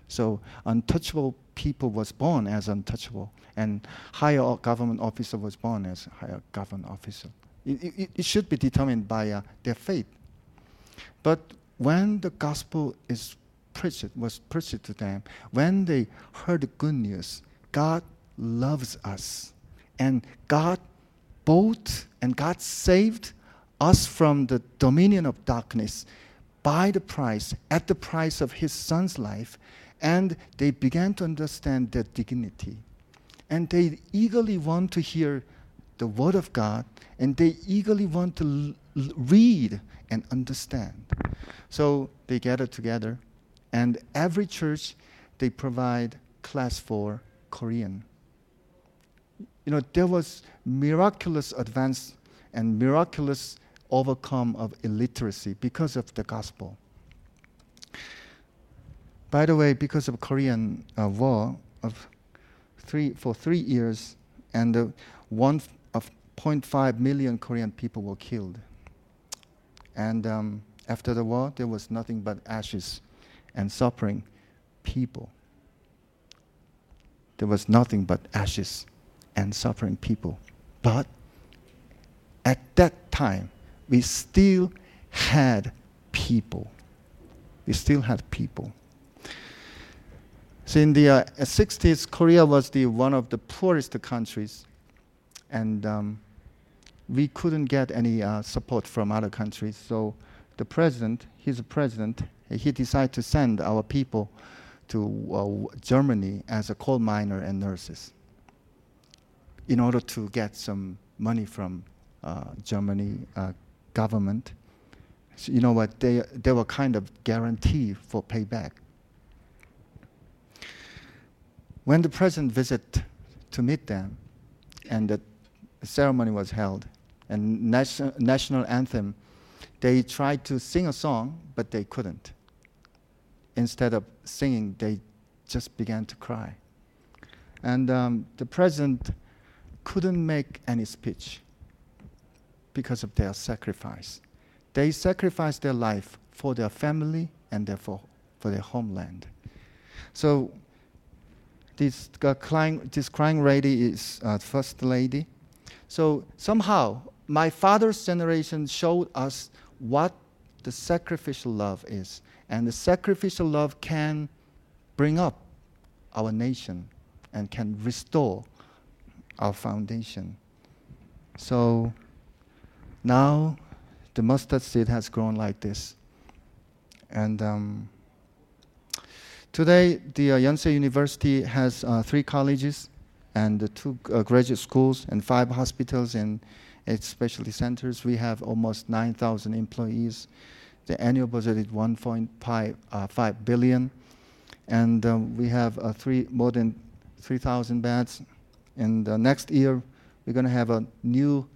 So 0.07 0.39
untouchable 0.65 1.35
people 1.59 1.89
was 1.89 2.13
born 2.13 2.47
as 2.47 2.69
untouchable, 2.69 3.29
and 3.57 3.85
higher 4.13 4.55
government 4.61 5.01
officer 5.01 5.37
was 5.37 5.57
born 5.57 5.85
as 5.85 6.07
higher 6.19 6.41
government 6.53 6.89
officer. 6.89 7.27
It, 7.65 7.83
it, 7.83 8.09
it 8.15 8.25
should 8.25 8.47
be 8.47 8.55
determined 8.55 9.09
by 9.09 9.31
uh, 9.31 9.41
their 9.63 9.75
faith. 9.75 10.05
But 11.21 11.39
when 11.77 12.21
the 12.21 12.29
gospel 12.29 12.95
is 13.09 13.35
preached, 13.73 14.05
was 14.15 14.39
preached 14.39 14.81
to 14.83 14.93
them, 14.93 15.21
when 15.51 15.83
they 15.83 16.07
heard 16.31 16.61
the 16.61 16.67
good 16.67 16.95
news, 16.95 17.41
God 17.73 18.03
loves 18.37 18.97
us, 19.03 19.51
and 19.99 20.25
God 20.47 20.79
bought 21.43 22.05
and 22.21 22.37
God 22.37 22.61
saved 22.61 23.33
us 23.81 24.05
from 24.05 24.45
the 24.45 24.61
dominion 24.77 25.25
of 25.25 25.35
darkness 25.43 26.05
by 26.63 26.91
the 26.91 27.01
price, 27.01 27.53
at 27.69 27.87
the 27.87 27.95
price 27.95 28.39
of 28.39 28.53
His 28.53 28.71
Son's 28.71 29.19
life, 29.19 29.57
and 30.01 30.35
they 30.57 30.71
began 30.71 31.13
to 31.15 31.23
understand 31.23 31.91
their 31.91 32.03
dignity. 32.03 32.77
And 33.49 33.69
they 33.69 33.99
eagerly 34.13 34.57
want 34.57 34.91
to 34.93 35.01
hear 35.01 35.43
the 35.97 36.07
Word 36.07 36.35
of 36.35 36.51
God, 36.53 36.85
and 37.17 37.35
they 37.35 37.57
eagerly 37.67 38.05
want 38.05 38.35
to 38.37 38.75
l- 38.95 39.11
read 39.17 39.81
and 40.09 40.23
understand. 40.31 40.93
So 41.69 42.09
they 42.27 42.39
gather 42.39 42.67
together, 42.67 43.17
and 43.73 43.97
every 44.15 44.45
church 44.45 44.95
they 45.37 45.49
provide 45.49 46.17
class 46.41 46.79
for 46.79 47.21
Korean. 47.51 48.03
You 49.65 49.73
know, 49.73 49.81
there 49.93 50.07
was 50.07 50.43
miraculous 50.65 51.51
advance 51.53 52.15
and 52.53 52.79
miraculous 52.79 53.57
overcome 53.91 54.55
of 54.55 54.73
illiteracy 54.83 55.55
because 55.59 55.95
of 55.95 56.13
the 56.13 56.23
gospel. 56.23 56.77
By 59.31 59.45
the 59.45 59.55
way, 59.55 59.73
because 59.73 60.07
of 60.07 60.19
Korean 60.19 60.83
uh, 60.97 61.07
war 61.07 61.55
of 61.83 62.07
three, 62.79 63.11
for 63.11 63.33
three 63.33 63.59
years, 63.59 64.15
and 64.53 64.75
uh, 64.75 64.85
one 65.29 65.61
of 65.93 66.09
0.5 66.37 66.99
million 66.99 67.37
Korean 67.37 67.71
people 67.71 68.01
were 68.01 68.15
killed. 68.15 68.57
And 69.95 70.25
um, 70.25 70.61
After 70.89 71.13
the 71.13 71.23
war, 71.23 71.53
there 71.55 71.67
was 71.67 71.91
nothing 71.91 72.19
but 72.21 72.39
ashes 72.47 73.01
and 73.53 73.71
suffering 73.71 74.23
people. 74.81 75.29
There 77.37 77.47
was 77.47 77.69
nothing 77.69 78.05
but 78.05 78.19
ashes 78.33 78.87
and 79.35 79.53
suffering 79.53 79.97
people. 79.97 80.39
But 80.81 81.05
at 82.43 82.59
that 82.75 83.11
time, 83.11 83.51
we 83.87 84.01
still 84.01 84.73
had 85.11 85.71
people. 86.11 86.71
We 87.67 87.73
still 87.73 88.01
had 88.01 88.29
people. 88.31 88.73
So 90.69 90.79
in 90.79 90.93
the 90.93 91.09
uh, 91.09 91.23
60s, 91.39 92.11
Korea 92.11 92.45
was 92.45 92.69
the 92.69 92.85
one 92.85 93.15
of 93.15 93.29
the 93.29 93.39
poorest 93.39 93.99
countries, 94.03 94.67
and 95.49 95.83
um, 95.83 96.19
we 97.07 97.29
couldn't 97.29 97.65
get 97.65 97.89
any 97.89 98.21
uh, 98.21 98.43
support 98.43 98.85
from 98.85 99.11
other 99.11 99.31
countries. 99.31 99.75
So 99.75 100.13
the 100.57 100.65
president, 100.65 101.25
he's 101.37 101.57
a 101.57 101.63
president, 101.63 102.21
he 102.51 102.71
decided 102.71 103.13
to 103.13 103.23
send 103.23 103.61
our 103.61 103.81
people 103.81 104.29
to 104.89 105.71
uh, 105.71 105.75
Germany 105.81 106.43
as 106.47 106.69
a 106.69 106.75
coal 106.75 106.99
miner 106.99 107.39
and 107.39 107.59
nurses 107.59 108.13
in 109.69 109.79
order 109.79 109.99
to 109.99 110.29
get 110.29 110.55
some 110.55 110.99
money 111.17 111.45
from 111.45 111.83
uh, 112.23 112.43
Germany 112.63 113.17
uh, 113.35 113.53
government. 113.95 114.53
So 115.35 115.51
you 115.51 115.61
know 115.61 115.71
what? 115.71 115.99
They, 115.99 116.21
they 116.31 116.51
were 116.51 116.65
kind 116.65 116.95
of 116.95 117.11
guarantee 117.23 117.95
for 117.95 118.21
payback. 118.21 118.73
When 121.89 122.03
the 122.03 122.09
president 122.09 122.51
visited 122.51 123.03
to 123.49 123.63
meet 123.63 123.87
them, 123.87 124.15
and 124.91 125.09
the 125.09 125.19
ceremony 125.81 126.29
was 126.29 126.51
held, 126.51 126.85
and 127.29 127.71
nation, 127.71 128.13
national 128.19 128.63
anthem, 128.67 129.15
they 129.79 130.03
tried 130.03 130.45
to 130.45 130.59
sing 130.59 130.85
a 130.85 130.93
song, 130.93 131.41
but 131.55 131.71
they 131.71 131.85
couldn't. 131.85 132.33
Instead 133.55 133.95
of 133.95 134.03
singing, 134.23 134.75
they 134.77 134.99
just 135.47 135.75
began 135.77 136.05
to 136.05 136.15
cry. 136.17 136.55
And 137.63 137.89
um, 137.89 138.27
the 138.37 138.45
president 138.45 139.09
couldn't 139.83 140.23
make 140.23 140.61
any 140.67 140.85
speech 140.85 141.41
because 142.75 143.01
of 143.01 143.15
their 143.15 143.33
sacrifice. 143.33 144.21
They 144.75 144.91
sacrificed 144.91 145.63
their 145.63 145.73
life 145.73 146.19
for 146.29 146.53
their 146.53 146.69
family 146.69 147.29
and 147.51 147.65
therefore 147.65 148.01
for 148.39 148.51
their 148.51 148.61
homeland. 148.61 149.25
So 150.13 150.51
this, 151.79 152.09
uh, 152.23 152.33
crying, 152.33 152.89
this 152.91 153.07
crying 153.07 153.41
lady 153.41 153.83
is 153.83 154.19
uh, 154.23 154.37
first 154.37 154.83
lady. 154.83 155.25
So 155.87 156.25
somehow 156.35 157.01
my 157.27 157.49
father's 157.49 158.05
generation 158.05 158.67
showed 158.67 159.09
us 159.15 159.49
what 159.79 160.13
the 160.63 160.73
sacrificial 160.73 161.53
love 161.53 161.85
is. 161.87 162.21
And 162.49 162.67
the 162.67 162.71
sacrificial 162.73 163.47
love 163.47 163.79
can 163.79 164.27
bring 164.97 165.19
up 165.19 165.39
our 166.13 166.33
nation 166.33 166.89
and 167.31 167.49
can 167.49 167.79
restore 167.81 168.43
our 169.39 169.53
foundation. 169.53 170.35
So 171.37 171.93
now 173.05 173.55
the 174.15 174.21
mustard 174.21 174.63
seed 174.63 174.89
has 174.89 175.07
grown 175.07 175.35
like 175.35 175.61
this. 175.61 175.95
And 177.09 177.41
um, 177.41 177.89
today, 179.51 180.01
the 180.15 180.33
uh, 180.33 180.37
Yonsei 180.37 180.73
University 180.73 181.41
has 181.41 181.83
uh, 181.83 182.03
three 182.03 182.23
colleges 182.23 182.89
and 183.35 183.73
two 183.75 183.97
uh, 184.11 184.23
graduate 184.23 184.59
schools 184.59 185.05
and 185.09 185.23
five 185.23 185.49
hospitals 185.49 186.15
and 186.15 186.39
eight 186.87 187.03
specialty 187.03 187.51
centers. 187.51 188.03
We 188.03 188.15
have 188.17 188.41
almost 188.41 188.89
9,000 188.89 189.53
employees. 189.53 190.27
The 190.87 190.99
annual 190.99 191.27
budget 191.27 191.57
is 191.57 191.67
1.5 191.67 192.75
uh, 192.91 193.31
billion, 193.43 193.91
and 194.67 195.05
um, 195.05 195.37
we 195.37 195.47
have 195.49 195.77
uh, 195.79 195.93
three 195.93 196.27
more 196.31 196.51
than 196.51 196.73
3,000 197.21 197.81
beds. 197.81 198.21
And 198.77 199.07
uh, 199.07 199.17
next 199.17 199.51
year, 199.51 199.81
we're 200.25 200.33
going 200.33 200.45
to 200.45 200.51
have 200.51 200.69
a 200.69 200.83
new 201.03 201.47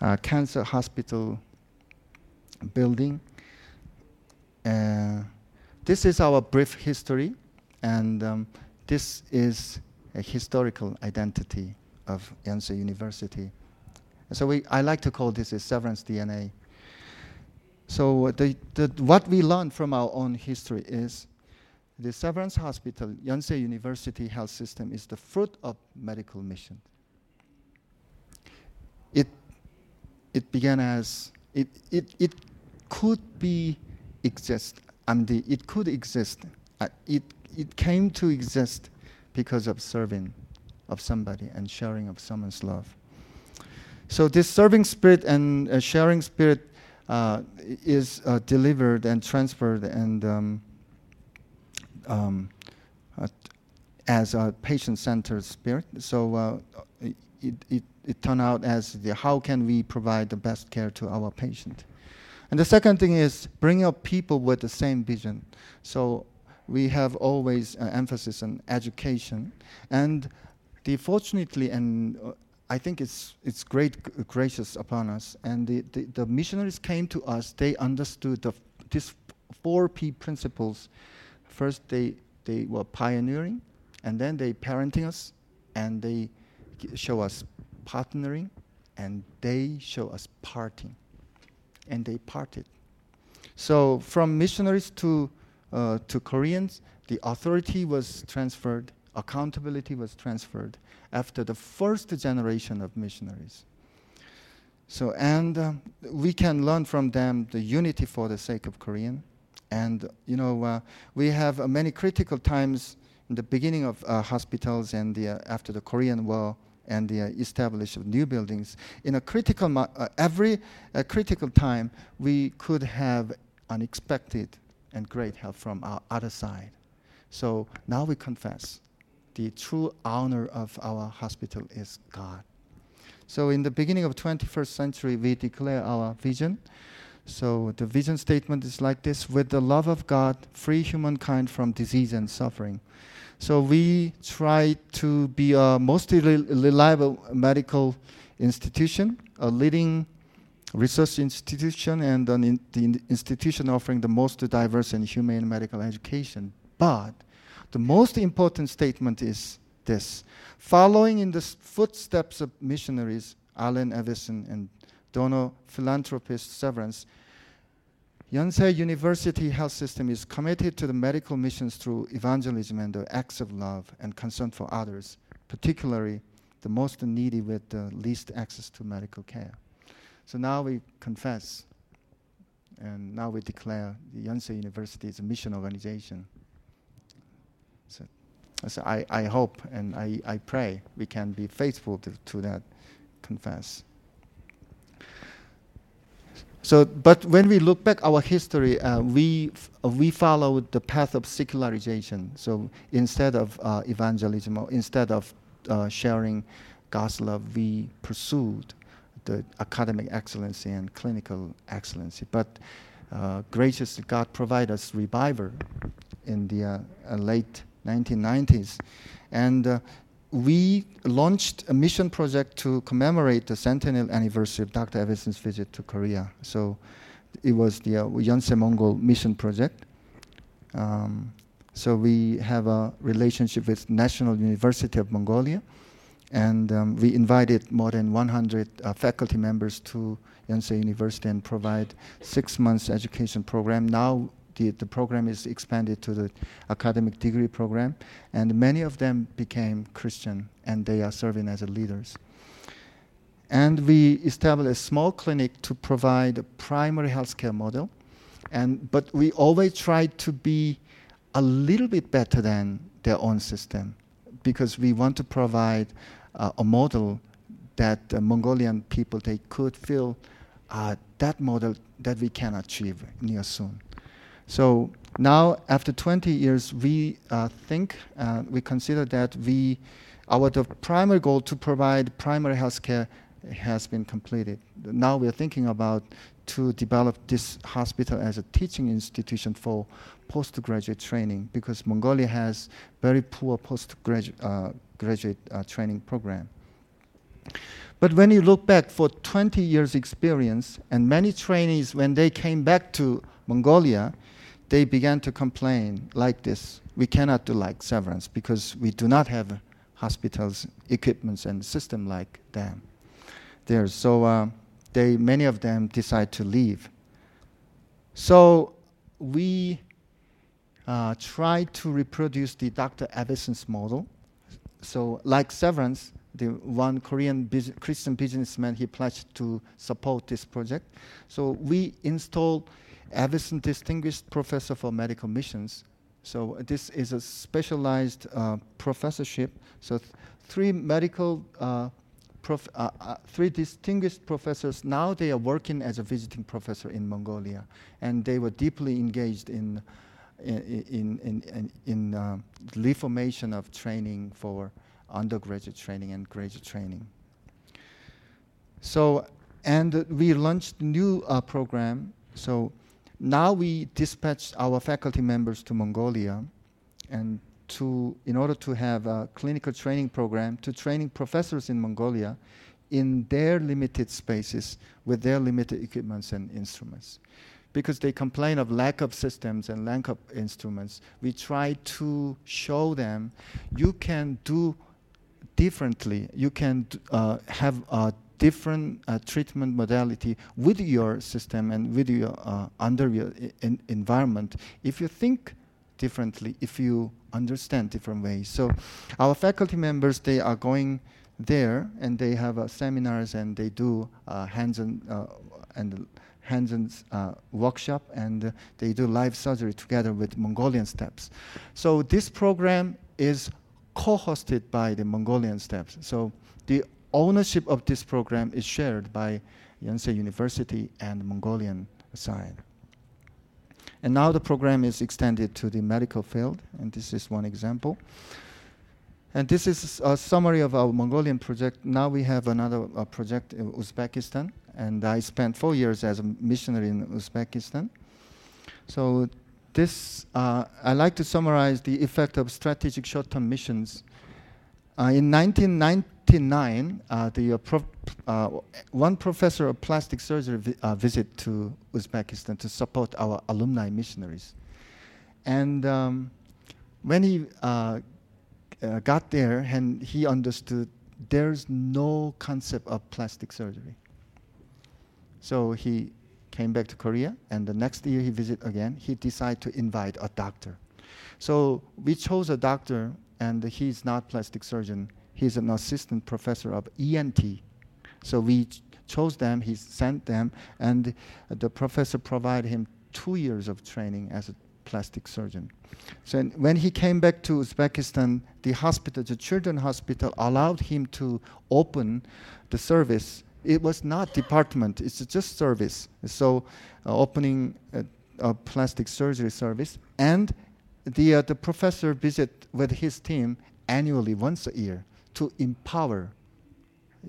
uh, 0.00 0.16
cancer 0.16 0.62
hospital 0.62 1.38
building. 2.74 3.20
Uh, 4.64 5.22
this 5.88 6.04
is 6.04 6.20
our 6.20 6.42
brief 6.42 6.74
history, 6.74 7.34
and 7.82 8.22
um, 8.22 8.46
this 8.86 9.22
is 9.32 9.80
a 10.14 10.20
historical 10.20 10.94
identity 11.02 11.74
of 12.06 12.30
Yonsei 12.44 12.76
University. 12.76 13.50
So 14.32 14.48
we, 14.48 14.66
I 14.70 14.82
like 14.82 15.00
to 15.00 15.10
call 15.10 15.32
this 15.32 15.54
a 15.54 15.58
severance 15.58 16.04
DNA. 16.04 16.50
So 17.86 18.30
the, 18.32 18.54
the, 18.74 18.88
what 19.02 19.26
we 19.28 19.40
learned 19.40 19.72
from 19.72 19.94
our 19.94 20.10
own 20.12 20.34
history 20.34 20.82
is 20.86 21.26
the 21.98 22.12
Severance 22.12 22.54
Hospital, 22.54 23.08
Yonsei 23.24 23.58
University 23.58 24.28
Health 24.28 24.50
System 24.50 24.92
is 24.92 25.06
the 25.06 25.16
fruit 25.16 25.56
of 25.62 25.78
medical 25.96 26.42
mission. 26.42 26.78
It, 29.14 29.28
it 30.34 30.52
began 30.52 30.80
as, 30.80 31.32
it, 31.54 31.68
it, 31.90 32.14
it 32.18 32.34
could 32.90 33.20
be 33.38 33.78
exist, 34.22 34.82
The, 35.14 35.42
it 35.48 35.66
could 35.66 35.88
exist. 35.88 36.40
Uh, 36.80 36.88
it, 37.06 37.22
it 37.56 37.74
came 37.76 38.10
to 38.10 38.28
exist 38.28 38.90
because 39.32 39.66
of 39.66 39.80
serving 39.80 40.34
of 40.88 41.00
somebody 41.00 41.48
and 41.54 41.70
sharing 41.70 42.08
of 42.08 42.18
someone's 42.18 42.62
love. 42.62 42.86
So 44.08 44.28
this 44.28 44.48
serving 44.48 44.84
spirit 44.84 45.24
and 45.24 45.70
uh, 45.70 45.80
sharing 45.80 46.22
spirit 46.22 46.68
uh, 47.08 47.42
is 47.84 48.22
uh, 48.24 48.40
delivered 48.46 49.06
and 49.06 49.22
transferred 49.22 49.84
and 49.84 50.24
um, 50.24 50.62
um, 52.06 52.48
uh, 53.20 53.28
as 54.08 54.34
a 54.34 54.54
patient-centered 54.62 55.44
spirit. 55.44 55.84
So 55.98 56.34
uh, 56.34 56.58
it, 57.00 57.54
it, 57.70 57.82
it 58.04 58.22
turned 58.22 58.40
out 58.40 58.64
as 58.64 58.94
the 58.94 59.14
how 59.14 59.40
can 59.40 59.66
we 59.66 59.82
provide 59.82 60.28
the 60.30 60.36
best 60.36 60.70
care 60.70 60.90
to 60.92 61.08
our 61.08 61.30
patient. 61.30 61.84
And 62.50 62.58
the 62.58 62.64
second 62.64 62.98
thing 62.98 63.12
is 63.12 63.46
bring 63.60 63.84
up 63.84 64.02
people 64.02 64.40
with 64.40 64.60
the 64.60 64.68
same 64.68 65.04
vision. 65.04 65.44
So 65.82 66.24
we 66.66 66.88
have 66.88 67.16
always 67.16 67.76
uh, 67.76 67.90
emphasis 67.92 68.42
on 68.42 68.62
education. 68.68 69.52
And 69.90 70.28
the 70.84 70.96
fortunately 70.96 71.70
and 71.70 72.18
I 72.70 72.78
think 72.78 73.00
it's, 73.00 73.34
it's 73.44 73.64
great, 73.64 74.26
gracious 74.26 74.76
upon 74.76 75.08
us. 75.08 75.36
And 75.44 75.66
the, 75.66 75.84
the, 75.92 76.04
the 76.04 76.26
missionaries 76.26 76.78
came 76.78 77.06
to 77.08 77.24
us, 77.24 77.54
they 77.56 77.74
understood 77.76 78.42
the, 78.42 78.52
these 78.90 79.14
four 79.62 79.88
P 79.88 80.12
principles. 80.12 80.88
First, 81.44 81.88
they, 81.88 82.14
they 82.44 82.66
were 82.66 82.84
pioneering, 82.84 83.62
and 84.04 84.18
then 84.18 84.36
they 84.36 84.52
parenting 84.52 85.06
us, 85.06 85.32
and 85.74 86.00
they 86.02 86.28
show 86.94 87.20
us 87.20 87.42
partnering, 87.84 88.50
and 88.98 89.24
they 89.40 89.78
show 89.80 90.08
us 90.08 90.28
parting. 90.42 90.94
And 91.88 92.04
they 92.04 92.18
parted. 92.18 92.66
So 93.56 93.98
from 94.00 94.38
missionaries 94.38 94.90
to, 94.90 95.30
uh, 95.72 95.98
to 96.08 96.20
Koreans, 96.20 96.80
the 97.08 97.18
authority 97.22 97.84
was 97.84 98.24
transferred, 98.28 98.92
accountability 99.16 99.94
was 99.94 100.14
transferred 100.14 100.76
after 101.12 101.42
the 101.42 101.54
first 101.54 102.16
generation 102.18 102.82
of 102.82 102.96
missionaries. 102.96 103.64
So, 104.86 105.12
and 105.18 105.58
uh, 105.58 105.72
we 106.10 106.32
can 106.32 106.64
learn 106.64 106.84
from 106.84 107.10
them 107.10 107.46
the 107.50 107.60
unity 107.60 108.06
for 108.06 108.28
the 108.28 108.38
sake 108.38 108.66
of 108.66 108.78
Korean. 108.78 109.22
And, 109.70 110.08
you 110.26 110.36
know, 110.36 110.62
uh, 110.64 110.80
we 111.14 111.28
have 111.28 111.60
uh, 111.60 111.68
many 111.68 111.90
critical 111.90 112.38
times 112.38 112.96
in 113.28 113.34
the 113.34 113.42
beginning 113.42 113.84
of 113.84 114.02
uh, 114.06 114.22
hospitals 114.22 114.94
and 114.94 115.14
the, 115.14 115.28
uh, 115.28 115.38
after 115.46 115.72
the 115.72 115.82
Korean 115.82 116.24
War 116.24 116.56
and 116.88 117.08
the 117.08 117.22
uh, 117.22 117.26
establishment 117.38 118.06
of 118.06 118.14
new 118.14 118.26
buildings. 118.26 118.76
In 119.04 119.14
a 119.14 119.20
critical, 119.20 119.86
every 120.16 120.58
critical 121.06 121.50
time, 121.50 121.90
we 122.18 122.50
could 122.58 122.82
have 122.82 123.32
unexpected 123.70 124.56
and 124.92 125.08
great 125.08 125.36
help 125.36 125.56
from 125.56 125.84
our 125.84 126.00
other 126.10 126.30
side. 126.30 126.70
So 127.30 127.66
now 127.86 128.04
we 128.04 128.16
confess 128.16 128.80
the 129.34 129.50
true 129.50 129.94
honor 130.04 130.46
of 130.48 130.78
our 130.82 131.08
hospital 131.08 131.62
is 131.70 131.98
God. 132.10 132.42
So 133.26 133.50
in 133.50 133.62
the 133.62 133.70
beginning 133.70 134.04
of 134.04 134.14
21st 134.14 134.66
century, 134.66 135.16
we 135.16 135.34
declare 135.34 135.82
our 135.84 136.14
vision. 136.14 136.58
So 137.26 137.72
the 137.76 137.84
vision 137.84 138.16
statement 138.16 138.64
is 138.64 138.80
like 138.80 139.02
this: 139.02 139.28
With 139.28 139.50
the 139.50 139.60
love 139.60 139.86
of 139.86 140.06
God, 140.06 140.36
free 140.54 140.82
humankind 140.82 141.50
from 141.50 141.72
disease 141.72 142.14
and 142.14 142.28
suffering. 142.28 142.80
So 143.38 143.60
we 143.60 144.12
try 144.22 144.76
to 144.92 145.28
be 145.28 145.52
a 145.52 145.78
most 145.78 146.10
reliable 146.12 147.24
medical 147.32 147.94
institution, 148.38 149.18
a 149.38 149.48
leading 149.48 150.06
research 150.74 151.18
institution, 151.18 152.02
and 152.02 152.28
an 152.28 152.44
in 152.44 152.60
the 152.72 153.00
institution 153.08 153.68
offering 153.68 154.00
the 154.00 154.08
most 154.08 154.40
diverse 154.40 154.92
and 154.92 155.04
humane 155.04 155.48
medical 155.48 155.80
education. 155.80 156.52
But 156.78 157.14
the 157.70 157.78
most 157.78 158.18
important 158.18 158.70
statement 158.70 159.22
is 159.22 159.58
this 159.84 160.24
following 160.58 161.20
in 161.20 161.30
the 161.30 161.40
footsteps 161.40 162.40
of 162.40 162.50
missionaries, 162.60 163.36
Allen 163.56 163.92
Avison 163.92 164.46
and 164.50 164.68
donor 165.12 165.50
philanthropist 165.66 166.58
Severance, 166.58 167.06
Yonsei 168.30 168.76
University 168.76 169.48
Health 169.48 169.72
System 169.72 170.10
is 170.10 170.26
committed 170.26 170.76
to 170.76 170.86
the 170.86 170.92
medical 170.92 171.34
missions 171.34 171.76
through 171.76 172.06
evangelism 172.10 172.78
and 172.78 172.92
the 172.92 173.06
acts 173.10 173.40
of 173.40 173.50
love 173.52 173.90
and 174.00 174.14
concern 174.16 174.50
for 174.50 174.72
others, 174.72 175.16
particularly 175.48 176.20
the 176.60 176.68
most 176.68 177.02
needy 177.02 177.40
with 177.40 177.66
the 177.70 177.88
least 177.94 178.30
access 178.36 178.68
to 178.68 178.84
medical 178.84 179.22
care. 179.22 179.52
So 180.26 180.36
now 180.36 180.60
we 180.60 180.82
confess 181.00 181.64
and 182.78 183.16
now 183.16 183.30
we 183.30 183.40
declare 183.40 183.96
the 184.12 184.26
Yonsei 184.26 184.56
University 184.56 185.08
is 185.08 185.20
a 185.20 185.22
mission 185.22 185.54
organization. 185.54 186.26
So, 187.88 188.04
so 188.66 188.82
I, 188.84 189.06
I 189.08 189.24
hope 189.24 189.62
and 189.72 189.96
I, 189.96 190.20
I 190.26 190.36
pray 190.36 190.82
we 190.98 191.06
can 191.06 191.32
be 191.32 191.46
faithful 191.46 191.96
to, 191.98 192.12
to 192.26 192.42
that 192.42 192.60
confess. 193.22 193.84
So, 196.68 196.84
but 196.84 197.24
when 197.24 197.48
we 197.48 197.60
look 197.60 197.82
back 197.82 198.04
our 198.04 198.20
history, 198.20 198.78
uh, 198.82 199.00
we 199.00 199.52
uh, 199.82 199.88
we 199.88 200.10
followed 200.10 200.70
the 200.70 200.82
path 200.82 201.14
of 201.14 201.24
secularization. 201.24 202.30
So 202.34 202.68
instead 202.92 203.36
of 203.36 203.58
uh, 203.62 203.84
evangelism, 203.86 204.58
or 204.58 204.70
instead 204.70 205.10
of 205.10 205.32
uh, 205.70 205.88
sharing 205.88 206.44
God's 206.90 207.22
love, 207.22 207.56
we 207.56 207.88
pursued 208.02 208.74
the 209.24 209.42
academic 209.60 210.08
excellency 210.10 210.68
and 210.68 210.92
clinical 210.92 211.54
excellency. 211.70 212.26
But 212.30 212.58
uh, 213.12 213.44
graciously, 213.50 214.04
God 214.06 214.30
provided 214.34 214.70
us 214.70 214.94
revival 214.94 215.50
in 216.26 216.48
the 216.48 216.84
late 217.16 217.62
1990s, 217.86 218.78
and 219.32 219.80
we 220.30 220.84
launched 221.04 221.64
a 221.68 221.74
mission 221.74 222.10
project 222.10 222.56
to 222.58 222.82
commemorate 222.82 223.46
the 223.46 223.56
centennial 223.56 224.10
anniversary 224.10 224.64
of 224.64 224.72
Dr. 224.72 225.04
Avison's 225.04 225.38
visit 225.38 225.72
to 225.72 225.82
Korea. 225.82 226.30
So 226.42 226.76
it 227.42 227.52
was 227.52 227.80
the 227.80 227.98
uh, 227.98 228.04
Yonsei 228.04 228.56
Mongol 228.56 228.94
mission 228.96 229.34
project. 229.34 229.86
Um, 230.74 231.32
so 231.72 231.96
we 231.96 232.38
have 232.38 232.66
a 232.66 232.92
relationship 233.00 233.66
with 233.66 233.88
National 233.88 234.36
University 234.36 234.98
of 234.98 235.10
Mongolia, 235.12 235.62
and 236.32 236.72
um, 236.72 236.96
we 236.96 237.14
invited 237.14 237.70
more 237.70 237.90
than 237.90 238.12
100 238.12 238.68
uh, 238.82 238.92
faculty 238.92 239.38
members 239.38 239.80
to 239.80 240.18
Yonsei 240.50 240.78
University 240.78 241.28
and 241.28 241.42
provide 241.42 241.94
six 242.20 242.58
months 242.58 242.90
education 242.90 243.42
program. 243.42 243.86
Now 243.86 244.28
the, 244.58 244.70
the 244.72 244.86
program 244.86 245.28
is 245.28 245.46
expanded 245.46 246.02
to 246.02 246.12
the 246.12 246.30
academic 246.68 247.18
degree 247.18 247.48
program, 247.48 247.94
and 248.32 248.54
many 248.54 248.82
of 248.82 248.98
them 248.98 249.26
became 249.36 249.86
Christian 249.94 250.48
and 250.64 250.84
they 250.84 251.02
are 251.02 251.12
serving 251.12 251.48
as 251.48 251.62
leaders. 251.62 252.16
And 253.50 253.80
we 253.86 254.14
established 254.24 254.70
a 254.70 254.74
small 254.74 255.12
clinic 255.12 255.62
to 255.62 255.74
provide 255.74 256.36
a 256.38 256.42
primary 256.42 257.08
healthcare 257.08 257.54
model, 257.54 257.88
and 258.50 258.90
but 258.90 259.12
we 259.14 259.32
always 259.32 259.72
try 259.74 260.06
to 260.06 260.32
be 260.32 260.78
a 261.34 261.40
little 261.40 261.88
bit 261.88 262.10
better 262.10 262.42
than 262.42 262.78
their 263.04 263.18
own 263.20 263.40
system 263.40 263.94
because 264.42 264.78
we 264.78 264.92
want 264.92 265.16
to 265.16 265.24
provide 265.24 265.86
uh, 266.34 266.50
a 266.58 266.64
model 266.64 267.20
that 267.76 268.00
Mongolian 268.20 268.82
people 268.90 269.20
they 269.20 269.38
could 269.48 269.76
feel 269.76 270.16
uh, 270.70 270.96
that 271.18 271.40
model 271.40 271.74
that 272.00 272.18
we 272.18 272.28
can 272.28 272.54
achieve 272.54 273.02
near 273.20 273.42
soon. 273.42 273.80
So 274.48 274.90
now, 275.18 275.58
after 275.68 275.92
20 275.92 276.30
years, 276.30 276.72
we 276.72 277.18
uh, 277.30 277.48
think, 277.48 277.96
uh, 278.18 278.42
we 278.48 278.60
consider 278.60 279.04
that 279.04 279.36
we, 279.36 279.78
our 280.28 280.48
the 280.48 280.64
primary 280.64 281.20
goal 281.20 281.40
to 281.42 281.54
provide 281.54 282.16
primary 282.18 282.56
health 282.56 282.80
care 282.82 283.06
has 283.54 283.86
been 283.86 284.04
completed. 284.04 284.58
Now 284.84 285.16
we're 285.16 285.32
thinking 285.32 285.68
about 285.68 286.02
to 286.46 286.72
develop 286.72 287.18
this 287.26 287.58
hospital 287.64 288.20
as 288.20 288.38
a 288.38 288.42
teaching 288.52 288.88
institution 288.88 289.52
for 289.52 289.86
postgraduate 290.28 290.98
training 290.98 291.50
because 291.52 291.86
Mongolia 291.86 292.26
has 292.26 292.70
very 293.02 293.20
poor 293.20 293.58
postgraduate 293.58 294.42
uh, 294.42 294.70
graduate, 294.96 295.36
uh, 295.50 295.62
training 295.62 296.00
program. 296.00 296.48
But 298.00 298.14
when 298.14 298.30
you 298.30 298.40
look 298.40 298.64
back 298.66 298.90
for 298.90 299.08
20 299.08 299.60
years 299.60 299.94
experience 299.94 300.78
and 300.90 301.06
many 301.08 301.32
trainees 301.32 301.94
when 301.94 302.14
they 302.14 302.30
came 302.30 302.62
back 302.62 302.92
to 302.94 303.22
Mongolia, 303.46 304.14
they 304.68 304.84
began 304.84 305.20
to 305.20 305.32
complain 305.32 306.08
like 306.14 306.42
this. 306.42 306.80
We 306.96 307.06
cannot 307.06 307.44
do 307.44 307.54
like 307.54 307.82
severance 307.82 308.28
because 308.28 308.76
we 308.76 308.90
do 308.90 309.08
not 309.08 309.28
have 309.28 309.60
hospitals, 309.94 310.66
equipments, 310.88 311.46
and 311.46 311.64
system 311.64 312.06
like 312.06 312.40
them. 312.52 312.82
There, 313.66 313.86
so 313.86 314.24
uh, 314.24 314.48
they 314.92 315.16
many 315.16 315.44
of 315.44 315.60
them 315.60 315.88
decide 315.88 316.32
to 316.32 316.44
leave. 316.44 316.88
So 318.14 318.74
we 319.18 319.80
uh, 320.86 321.14
try 321.18 321.64
to 321.64 321.90
reproduce 321.90 322.54
the 322.54 322.70
Dr. 322.70 323.06
Avison's 323.14 323.68
model. 323.68 324.06
So 324.80 325.20
like 325.24 325.50
severance, 325.52 326.12
the 326.34 326.46
one 326.46 327.00
Korean 327.00 327.44
bus 327.44 327.70
Christian 327.80 328.14
businessman 328.14 328.74
he 328.74 328.86
pledged 328.86 329.34
to 329.34 329.60
support 329.76 330.26
this 330.26 330.44
project. 330.44 330.86
So 331.28 331.50
we 331.60 331.94
installed 332.04 332.70
Avison 333.12 333.60
Distinguished 333.60 334.28
Professor 334.30 334.74
for 334.74 334.92
Medical 334.92 335.28
Missions. 335.28 335.84
So 336.22 336.58
this 336.66 336.90
is 336.90 337.12
a 337.12 337.20
specialized 337.20 338.26
uh, 338.34 338.58
professorship. 338.76 339.50
So 339.80 339.98
th 339.98 340.08
three 340.48 340.72
medical, 340.72 341.44
uh, 341.60 341.90
prof 342.42 342.68
uh, 342.74 342.90
uh, 343.00 343.16
three 343.26 343.50
distinguished 343.50 344.24
professors, 344.26 344.84
now 344.84 345.14
they 345.14 345.30
are 345.30 345.38
working 345.38 345.82
as 345.82 345.98
a 345.98 346.02
visiting 346.02 346.44
professor 346.44 346.90
in 346.90 347.08
Mongolia. 347.08 347.66
And 348.00 348.24
they 348.24 348.38
were 348.38 348.50
deeply 348.50 348.94
engaged 348.96 349.50
in, 349.50 349.82
in, 350.38 351.18
in, 351.22 351.42
in, 351.54 351.72
in 351.86 352.14
uh, 352.14 352.38
reformation 352.76 353.52
of 353.52 353.70
training 353.70 354.32
for 354.34 354.70
undergraduate 355.10 355.76
training 355.76 356.12
and 356.12 356.28
graduate 356.28 356.64
training. 356.64 357.06
So, 358.80 359.26
and 359.64 360.06
we 360.10 360.34
launched 360.34 360.80
new 360.80 361.22
uh, 361.26 361.40
program. 361.40 362.12
So 362.34 362.72
now 363.20 363.52
we 363.52 363.88
dispatch 363.94 364.52
our 364.58 364.80
faculty 364.80 365.20
members 365.20 365.62
to 365.64 365.74
Mongolia 365.74 366.44
and 367.10 367.40
to, 367.68 368.16
in 368.26 368.36
order 368.36 368.54
to 368.54 368.72
have 368.72 369.06
a 369.06 369.28
clinical 369.34 369.72
training 369.72 370.08
program 370.08 370.56
to 370.58 370.72
training 370.72 371.10
professors 371.10 371.68
in 371.68 371.80
Mongolia 371.80 372.36
in 372.90 373.26
their 373.28 373.60
limited 373.60 374.10
spaces 374.10 374.78
with 375.04 375.22
their 375.22 375.38
limited 375.38 375.82
equipments 375.82 376.32
and 376.32 376.50
instruments. 376.52 377.18
Because 377.74 377.98
they 377.98 378.12
complain 378.12 378.58
of 378.58 378.70
lack 378.70 379.02
of 379.02 379.12
systems 379.12 379.68
and 379.68 379.84
lack 379.84 380.08
of 380.08 380.16
instruments, 380.34 381.02
we 381.20 381.32
try 381.32 381.76
to 381.84 382.36
show 382.44 382.94
them 382.94 383.30
you 383.76 383.92
can 383.94 384.38
do 384.44 384.74
differently. 385.56 386.28
You 386.32 386.50
can 386.50 386.86
uh, 387.10 387.38
have 387.48 387.82
a 387.90 388.14
different 388.38 389.02
uh, 389.08 389.18
treatment 389.26 389.74
modality 389.74 390.36
with 390.56 390.80
your 390.80 391.20
system 391.20 391.72
and 391.72 391.94
with 391.94 392.08
your 392.08 392.34
uh, 392.44 392.68
under 392.80 393.08
your 393.08 393.32
environment 393.88 394.56
if 394.82 395.00
you 395.00 395.08
think 395.08 395.54
differently 395.98 396.54
if 396.60 396.78
you 396.78 397.10
understand 397.32 397.90
different 397.90 398.22
ways. 398.22 398.48
So 398.48 398.70
our 399.18 399.34
faculty 399.34 399.76
members 399.76 400.20
they 400.20 400.40
are 400.40 400.56
going 400.56 401.00
there 401.38 401.90
and 402.00 402.18
they 402.18 402.34
have 402.34 402.58
uh, 402.58 402.66
seminars 402.66 403.34
and 403.34 403.56
they 403.56 403.68
do 403.68 404.08
uh, 404.26 404.46
hands-on 404.46 405.02
uh, 405.10 405.26
and 405.76 406.06
hands-on 406.40 406.90
uh, 407.12 407.32
workshop 407.52 408.02
and 408.14 408.52
they 408.78 408.92
do 408.92 409.06
live 409.06 409.36
surgery 409.36 409.74
together 409.74 410.12
with 410.12 410.36
Mongolian 410.36 410.86
steps. 410.86 411.30
So 411.74 412.02
this 412.02 412.28
program 412.28 412.96
is 413.18 413.50
co-hosted 413.94 414.62
by 414.70 414.94
the 414.94 415.04
Mongolian 415.04 415.58
steps. 415.58 415.98
So 416.00 416.32
the 416.66 416.84
ownership 417.12 417.66
of 417.68 417.84
this 417.84 418.02
program 418.02 418.52
is 418.54 418.64
shared 418.64 419.12
by 419.12 419.40
Yonsei 419.84 420.14
University 420.14 420.90
and 421.00 421.24
Mongolian 421.24 421.86
side. 422.14 422.56
And 424.02 424.14
now 424.14 424.30
the 424.30 424.40
program 424.40 424.84
is 424.84 425.00
extended 425.00 425.54
to 425.56 425.70
the 425.70 425.80
medical 425.80 426.22
field, 426.22 426.62
and 426.78 426.92
this 426.92 427.12
is 427.12 427.30
one 427.30 427.44
example. 427.44 427.98
And 429.34 429.46
this 429.48 429.66
is 429.66 430.00
a 430.04 430.16
summary 430.16 430.60
of 430.60 430.74
our 430.74 430.92
Mongolian 430.92 431.38
project. 431.38 431.84
Now 431.84 432.08
we 432.08 432.22
have 432.22 432.48
another 432.48 432.88
uh, 432.96 433.04
project 433.04 433.52
in 433.52 433.72
Uzbekistan, 433.72 434.52
and 434.76 435.04
I 435.04 435.20
spent 435.20 435.56
four 435.56 435.74
years 435.74 436.04
as 436.04 436.20
a 436.20 436.22
missionary 436.40 436.88
in 436.88 437.06
Uzbekistan. 437.08 437.90
So 438.86 439.28
this, 439.74 440.26
uh, 440.34 440.64
I 440.82 440.92
like 440.92 441.14
to 441.16 441.24
summarize 441.24 441.80
the 441.80 442.02
effect 442.02 442.36
of 442.36 442.50
strategic 442.50 443.04
short-term 443.04 443.48
missions. 443.48 444.02
Uh, 444.96 445.12
in 445.14 445.30
1990, 445.30 446.08
1999, 446.30 447.02
uh, 447.10 447.30
the, 447.30 447.52
uh, 447.52 447.58
prof, 447.58 447.84
uh, 448.26 448.48
one 448.90 449.16
professor 449.16 449.68
of 449.68 449.80
plastic 449.80 450.20
surgery 450.20 450.58
vi 450.58 450.74
uh, 450.82 450.94
visit 450.94 451.36
to 451.38 451.72
Uzbekistan 451.94 452.58
to 452.58 452.68
support 452.68 453.14
our 453.18 453.40
alumni 453.48 453.88
missionaries. 453.90 454.54
And 455.46 455.86
um, 455.86 456.30
when 457.02 457.22
he 457.22 457.46
uh, 457.62 458.00
got 459.04 459.30
there 459.30 459.60
and 459.60 460.02
he 460.02 460.26
understood 460.26 460.88
there's 461.30 461.68
no 461.68 462.34
concept 462.38 462.86
of 462.86 463.08
plastic 463.10 463.52
surgery. 463.52 463.94
So 465.40 465.72
he 465.72 466.12
came 466.50 466.72
back 466.72 466.86
to 466.88 466.96
Korea, 466.96 467.36
and 467.50 467.66
the 467.66 467.74
next 467.74 468.06
year 468.06 468.20
he 468.20 468.30
visited 468.30 468.66
again. 468.66 468.96
He 468.96 469.14
decided 469.14 469.60
to 469.62 469.78
invite 469.78 470.16
a 470.20 470.28
doctor. 470.34 470.76
So 471.38 471.82
we 472.04 472.14
chose 472.14 472.50
a 472.50 472.56
doctor, 472.56 473.12
and 473.40 473.62
he's 473.64 474.04
not 474.04 474.28
plastic 474.28 474.64
surgeon. 474.64 475.10
He's 475.38 475.56
an 475.56 475.70
assistant 475.70 476.26
professor 476.26 476.74
of 476.74 476.88
ENT. 476.98 477.60
So 478.24 478.40
we 478.40 478.64
ch- 478.64 478.82
chose 479.06 479.36
them. 479.36 479.60
He 479.60 479.76
sent 479.76 480.26
them, 480.26 480.50
and 480.80 481.14
the 481.48 481.70
professor 481.70 482.18
provided 482.18 482.68
him 482.68 482.88
two 483.12 483.36
years 483.36 483.68
of 483.68 483.84
training 483.84 484.30
as 484.32 484.48
a 484.48 484.54
plastic 484.84 485.28
surgeon. 485.28 485.70
So 486.24 486.42
when 486.56 486.74
he 486.74 486.90
came 486.90 487.20
back 487.20 487.44
to 487.44 487.60
Uzbekistan, 487.60 488.40
the 488.62 488.72
hospital, 488.72 489.22
the 489.22 489.36
children's 489.36 489.80
hospital, 489.80 490.34
allowed 490.38 490.80
him 490.80 491.06
to 491.20 491.40
open 491.70 492.26
the 492.70 492.78
service. 492.78 493.44
It 493.62 493.80
was 493.80 494.02
not 494.02 494.34
department; 494.34 495.00
it's 495.00 495.24
just 495.24 495.56
service. 495.56 496.08
So 496.26 496.64
uh, 497.06 497.16
opening 497.16 497.78
a, 497.92 498.04
a, 498.40 498.54
plastic 498.54 499.06
surgery 499.06 499.52
service, 499.52 499.98
and 500.18 500.52
the 501.04 501.36
uh, 501.36 501.42
the 501.42 501.54
professor 501.54 502.12
visit 502.12 502.66
with 502.72 502.90
his 502.90 503.20
team 503.20 503.56
annually 503.86 504.34
once 504.34 504.66
a 504.66 504.76
year 504.76 505.04
to 505.38 505.52
empower 505.60 506.30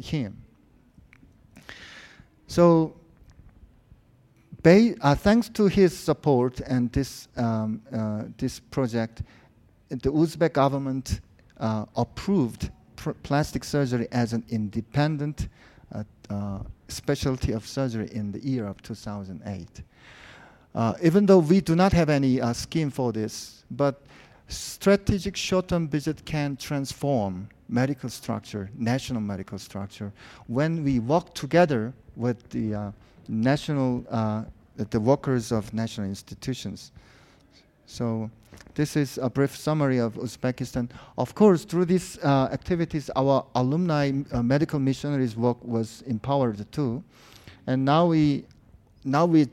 him. 0.01 0.35
So 2.47 2.95
uh, 4.65 5.13
thanks 5.13 5.47
to 5.49 5.67
his 5.67 5.95
support 5.95 6.59
and 6.61 6.91
this, 6.91 7.27
um, 7.37 7.81
uh, 7.93 8.23
this 8.35 8.59
project, 8.59 9.21
the 9.89 10.11
Uzbek 10.11 10.53
government 10.53 11.21
uh, 11.59 11.85
approved 11.95 12.71
pr- 12.95 13.11
plastic 13.21 13.63
surgery 13.63 14.07
as 14.11 14.33
an 14.33 14.43
independent 14.49 15.47
uh, 15.93 16.03
uh, 16.31 16.59
specialty 16.87 17.51
of 17.51 17.67
surgery 17.67 18.09
in 18.11 18.31
the 18.31 18.39
year 18.39 18.65
of 18.65 18.81
2008. 18.81 19.83
Uh, 20.73 20.93
even 21.03 21.27
though 21.27 21.39
we 21.39 21.61
do 21.61 21.75
not 21.75 21.93
have 21.93 22.09
any 22.09 22.41
scheme 22.53 22.89
for 22.89 23.11
this, 23.11 23.63
but 23.69 24.01
strategic 24.47 25.35
short-term 25.35 25.87
visit 25.87 26.25
can 26.25 26.57
transform 26.57 27.47
medical 27.69 28.09
structure, 28.09 28.69
national 28.77 29.21
medical 29.21 29.57
structure, 29.57 30.11
when 30.47 30.83
we 30.83 30.99
work 30.99 31.33
together 31.33 31.93
with 32.15 32.49
the 32.49 32.91
national, 33.29 34.03
uh, 34.09 34.43
the 34.75 34.99
workers 34.99 35.51
of 35.51 35.73
national 35.73 36.07
institutions. 36.07 36.91
So 37.85 38.29
this 38.75 38.95
is 38.95 39.17
a 39.17 39.29
brief 39.29 39.55
summary 39.55 39.97
of 39.97 40.13
Uzbekistan. 40.15 40.89
Of 41.17 41.35
course, 41.35 41.65
through 41.65 41.85
these 41.85 42.17
uh, 42.19 42.49
activities, 42.51 43.09
our 43.15 43.45
alumni 43.55 44.11
uh, 44.31 44.43
medical 44.43 44.79
missionaries 44.79 45.35
work 45.35 45.57
was 45.63 46.03
empowered 46.07 46.71
too. 46.71 47.03
And 47.67 47.85
now 47.85 48.05
we, 48.07 48.45
now 49.03 49.25
we 49.25 49.47